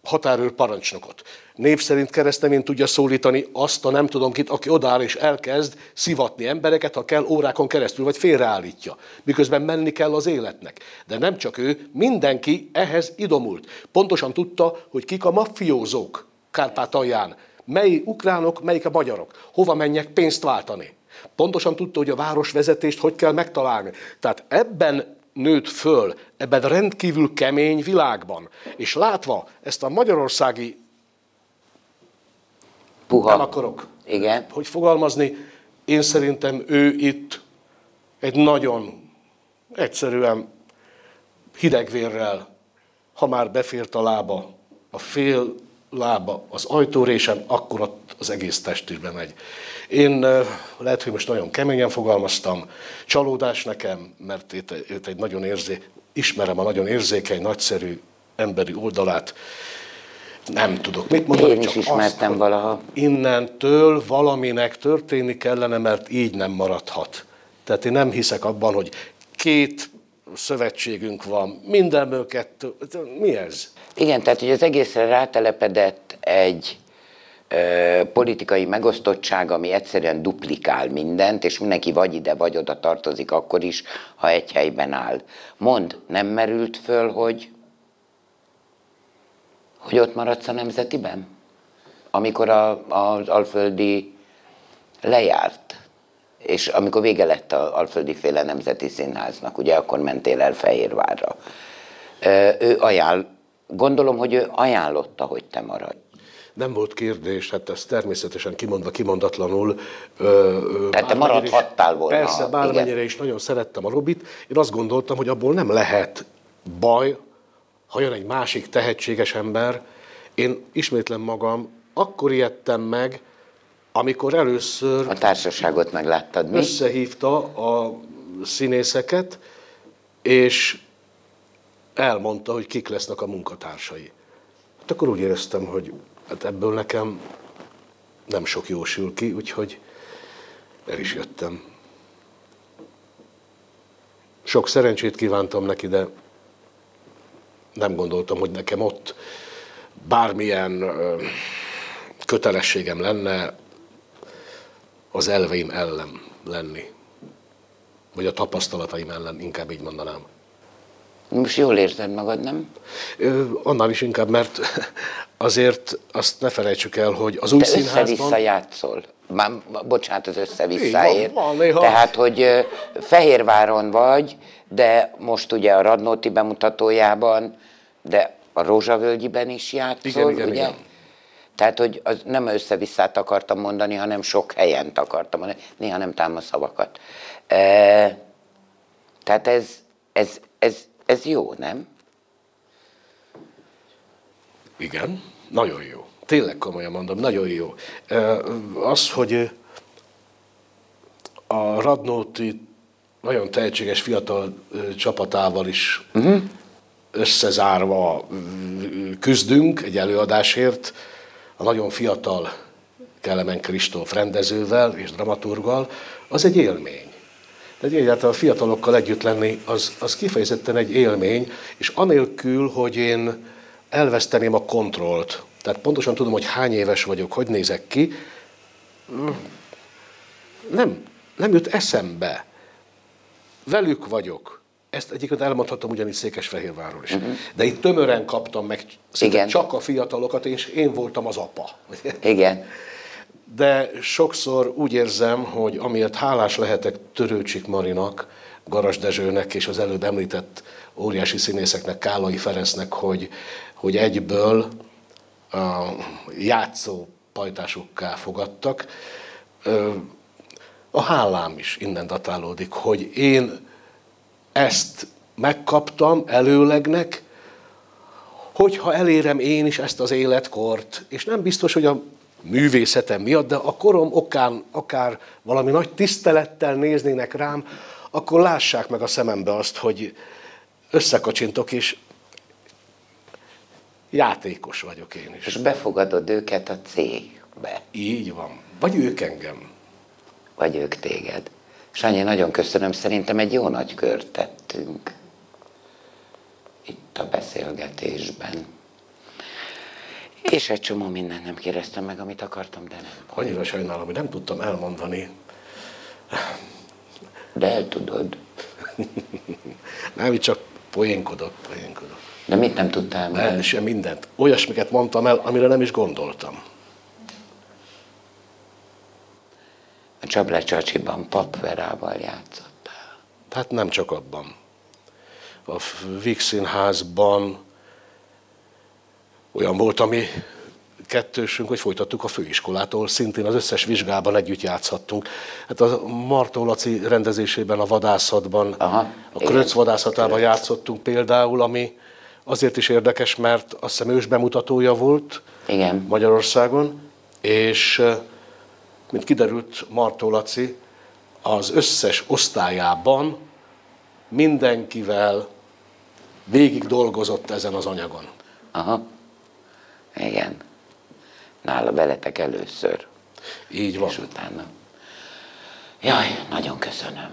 [0.03, 1.23] határőr parancsnokot.
[1.55, 6.47] Név szerint keresztemén tudja szólítani azt a nem tudom kit, aki odáll és elkezd szivatni
[6.47, 8.97] embereket, ha kell órákon keresztül, vagy félreállítja.
[9.23, 10.81] Miközben menni kell az életnek.
[11.07, 13.87] De nem csak ő, mindenki ehhez idomult.
[13.93, 20.43] Pontosan tudta, hogy kik a maffiózók Kárpátalján, mely ukránok, melyik a magyarok, hova menjek pénzt
[20.43, 20.95] váltani.
[21.37, 23.91] Pontosan tudta, hogy a városvezetést hogy kell megtalálni.
[24.21, 28.49] Tehát ebben nőtt föl, ebben rendkívül kemény világban.
[28.77, 30.81] És látva ezt a magyarországi
[33.07, 33.31] Puha.
[33.31, 34.47] nem akarok, Igen.
[34.51, 35.37] hogy fogalmazni,
[35.85, 37.41] én szerintem ő itt
[38.21, 39.11] egy nagyon
[39.75, 40.49] egyszerűen
[41.57, 42.57] hidegvérrel,
[43.13, 44.55] ha már befért a lába,
[44.91, 45.55] a fél
[45.97, 49.35] lába az ajtórésem, akkor ott az egész testűrbe megy.
[49.89, 50.27] Én
[50.79, 52.71] lehet, hogy most nagyon keményen fogalmaztam,
[53.07, 55.83] csalódás nekem, mert őt, őt egy nagyon érzé,
[56.13, 58.01] ismerem a nagyon érzékeny, nagyszerű
[58.37, 59.35] emberi oldalát,
[60.47, 61.53] nem tudok mit mondani.
[61.53, 62.81] Én is ismertem azt, valaha.
[62.93, 67.25] Innentől valaminek történni kellene, mert így nem maradhat.
[67.65, 68.91] Tehát én nem hiszek abban, hogy
[69.37, 69.91] két
[70.35, 72.75] szövetségünk van, mindenből kettő.
[73.19, 73.73] Mi ez?
[73.97, 76.79] Igen, tehát hogy az egészre rátelepedett egy
[77.49, 83.65] ö, politikai megosztottság, ami egyszerűen duplikál mindent, és mindenki vagy ide, vagy oda tartozik akkor
[83.65, 83.83] is,
[84.15, 85.21] ha egy helyben áll.
[85.57, 87.51] Mond, nem merült föl, hogy,
[89.79, 91.27] hogy ott maradsz a nemzetiben?
[92.11, 94.15] Amikor a, az alföldi
[95.01, 95.72] lejárt,
[96.43, 101.37] és amikor vége lett az Alföldi Féle Nemzeti Színháznak, ugye akkor mentél el Fehérvárra.
[102.61, 103.27] Ő ajánl,
[103.67, 105.97] gondolom, hogy ő ajánlotta, hogy te maradj.
[106.55, 109.79] Nem volt kérdés, hát ez természetesen kimondva, kimondatlanul.
[110.91, 112.17] Tehát te maradhattál volna.
[112.17, 113.05] Persze, bármennyire igen.
[113.05, 116.25] is nagyon szerettem a Robit, én azt gondoltam, hogy abból nem lehet
[116.81, 117.17] baj,
[117.87, 119.81] ha jön egy másik tehetséges ember.
[120.35, 123.21] Én ismétlem magam, akkor ijedtem meg,
[123.93, 125.09] amikor először...
[125.09, 126.57] A társaságot megláttad, mi?
[126.57, 128.01] Összehívta a
[128.45, 129.39] színészeket,
[130.23, 130.81] és
[131.95, 134.11] elmondta, hogy kik lesznek a munkatársai.
[134.81, 135.93] Hát akkor úgy éreztem, hogy
[136.29, 137.21] hát ebből nekem
[138.27, 139.79] nem sok jó sül ki, úgyhogy
[140.87, 141.65] el is jöttem.
[144.43, 146.07] Sok szerencsét kívántam neki, de
[147.73, 149.15] nem gondoltam, hogy nekem ott
[150.09, 150.91] bármilyen
[152.27, 153.61] kötelességem lenne
[155.13, 156.91] az elveim ellen lenni.
[158.15, 160.21] Vagy a tapasztalataim ellen, inkább így mondanám.
[161.29, 162.71] Most jól érzed magad, nem?
[163.19, 164.61] Ö, annál is inkább, mert
[165.37, 168.03] azért azt ne felejtsük el, hogy az új Te színházban...
[168.03, 169.03] össze-vissza játszol.
[169.27, 169.51] már,
[169.85, 170.37] bocsánat az
[170.93, 171.81] van, van néha.
[171.81, 172.67] Tehát, hogy
[173.01, 174.37] Fehérváron vagy,
[174.69, 177.57] de most ugye a Radnóti bemutatójában,
[178.03, 180.61] de a Rózsavölgyiben is játszol, Igen, igen, ugye?
[180.61, 180.75] igen.
[181.55, 185.61] Tehát, hogy az nem összevisszát akartam mondani, hanem sok helyen akartam mondani.
[185.77, 187.01] Néha nem támasz szavakat.
[187.47, 188.19] E,
[189.23, 189.69] tehát ez,
[190.13, 190.77] ez, ez,
[191.07, 191.89] ez jó, nem?
[194.77, 196.07] Igen, nagyon jó.
[196.27, 197.75] Tényleg komolyan mondom, nagyon jó.
[198.09, 199.51] Ö, Az, hogy
[201.47, 202.69] a Radnóti
[203.21, 206.43] nagyon tehetséges fiatal ö, csapatával is uh-huh.
[207.11, 208.37] összezárva ö,
[209.21, 210.95] küzdünk egy előadásért,
[211.63, 212.53] a nagyon fiatal
[213.21, 215.91] Kelemen Kristóf rendezővel és dramaturgal,
[216.29, 217.13] az egy élmény.
[217.81, 222.97] De egy egyáltalán a fiatalokkal együtt lenni, az, az kifejezetten egy élmény, és anélkül, hogy
[222.97, 223.47] én
[223.89, 228.13] elveszteném a kontrollt, tehát pontosan tudom, hogy hány éves vagyok, hogy nézek ki,
[230.71, 231.05] nem,
[231.37, 232.45] nem jut eszembe.
[233.65, 234.62] Velük vagyok.
[234.93, 237.13] Ezt egyébként elmondhatom ugyanis Székesfehérvárról is.
[237.13, 237.33] Uh-huh.
[237.55, 238.85] De itt tömören kaptam meg
[239.21, 239.49] Igen.
[239.49, 241.71] csak a fiatalokat, és én voltam az apa.
[242.21, 242.65] Igen.
[243.55, 248.27] De sokszor úgy érzem, hogy amiért hálás lehetek Törőcsik Marinak,
[248.65, 250.63] Garas Dezsőnek és az előbb említett
[250.95, 253.29] óriási színészeknek, Kálai Ferencnek, hogy,
[253.75, 254.69] hogy egyből
[255.51, 255.85] a
[256.39, 258.87] játszó pajtásukká fogadtak.
[260.91, 263.71] A hálám is innen datálódik, hogy én
[264.53, 267.23] ezt megkaptam előlegnek,
[268.53, 272.03] hogyha elérem én is ezt az életkort, és nem biztos, hogy a
[272.41, 277.67] művészetem miatt, de a korom okán akár valami nagy tisztelettel néznének rám,
[278.11, 280.17] akkor lássák meg a szemembe azt, hogy
[280.91, 281.97] összekacsintok, és
[284.11, 285.47] játékos vagyok én is.
[285.47, 288.61] És befogadod őket a cégbe, Így van.
[288.81, 289.71] Vagy ők engem.
[290.55, 291.51] vagy ők téged.
[291.93, 295.15] Sanyi, nagyon köszönöm, szerintem egy jó nagy kört tettünk
[296.87, 298.67] itt a beszélgetésben.
[300.43, 303.13] És egy csomó mindent nem kérdeztem meg, amit akartam, de nem.
[303.35, 305.29] Annyira sajnálom, hogy nem tudtam elmondani.
[307.53, 308.37] De el tudod.
[310.15, 310.59] Nem, csak
[310.91, 312.19] poénkodok, poénkodok.
[312.45, 313.39] De mit nem tudtál?
[313.41, 314.29] El sem mindent.
[314.37, 316.63] Olyasmiket mondtam el, amire nem is gondoltam.
[320.23, 323.19] A Csablecsacsiban papverával játszottál.
[323.49, 324.55] Tehát nem csak abban.
[325.67, 325.81] A
[326.23, 327.59] Víg Színházban
[329.53, 330.25] olyan volt, ami
[331.07, 335.29] kettősünk, hogy folytattuk a főiskolától, szintén az összes vizsgában együtt játszhattunk.
[335.69, 339.39] Hát a Martó Laci rendezésében, a vadászatban, Aha, a.
[339.39, 341.99] Kröc vadászatában játszottunk például, ami
[342.45, 346.07] azért is érdekes, mert azt hiszem ős bemutatója volt Igen.
[346.09, 347.01] Magyarországon,
[347.41, 348.03] és
[349.13, 350.77] mint kiderült, Martó Laci
[351.43, 353.39] az összes osztályában
[354.29, 355.49] mindenkivel
[356.45, 358.27] végig dolgozott ezen az anyagon.
[358.71, 359.03] Aha.
[360.17, 360.57] Igen.
[361.61, 363.07] Nála veletek először,
[363.71, 364.09] Így van.
[364.09, 364.65] és utána.
[366.01, 367.31] Jaj, nagyon köszönöm.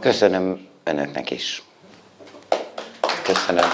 [0.00, 1.62] Köszönöm önöknek is.
[3.22, 3.70] Köszönöm.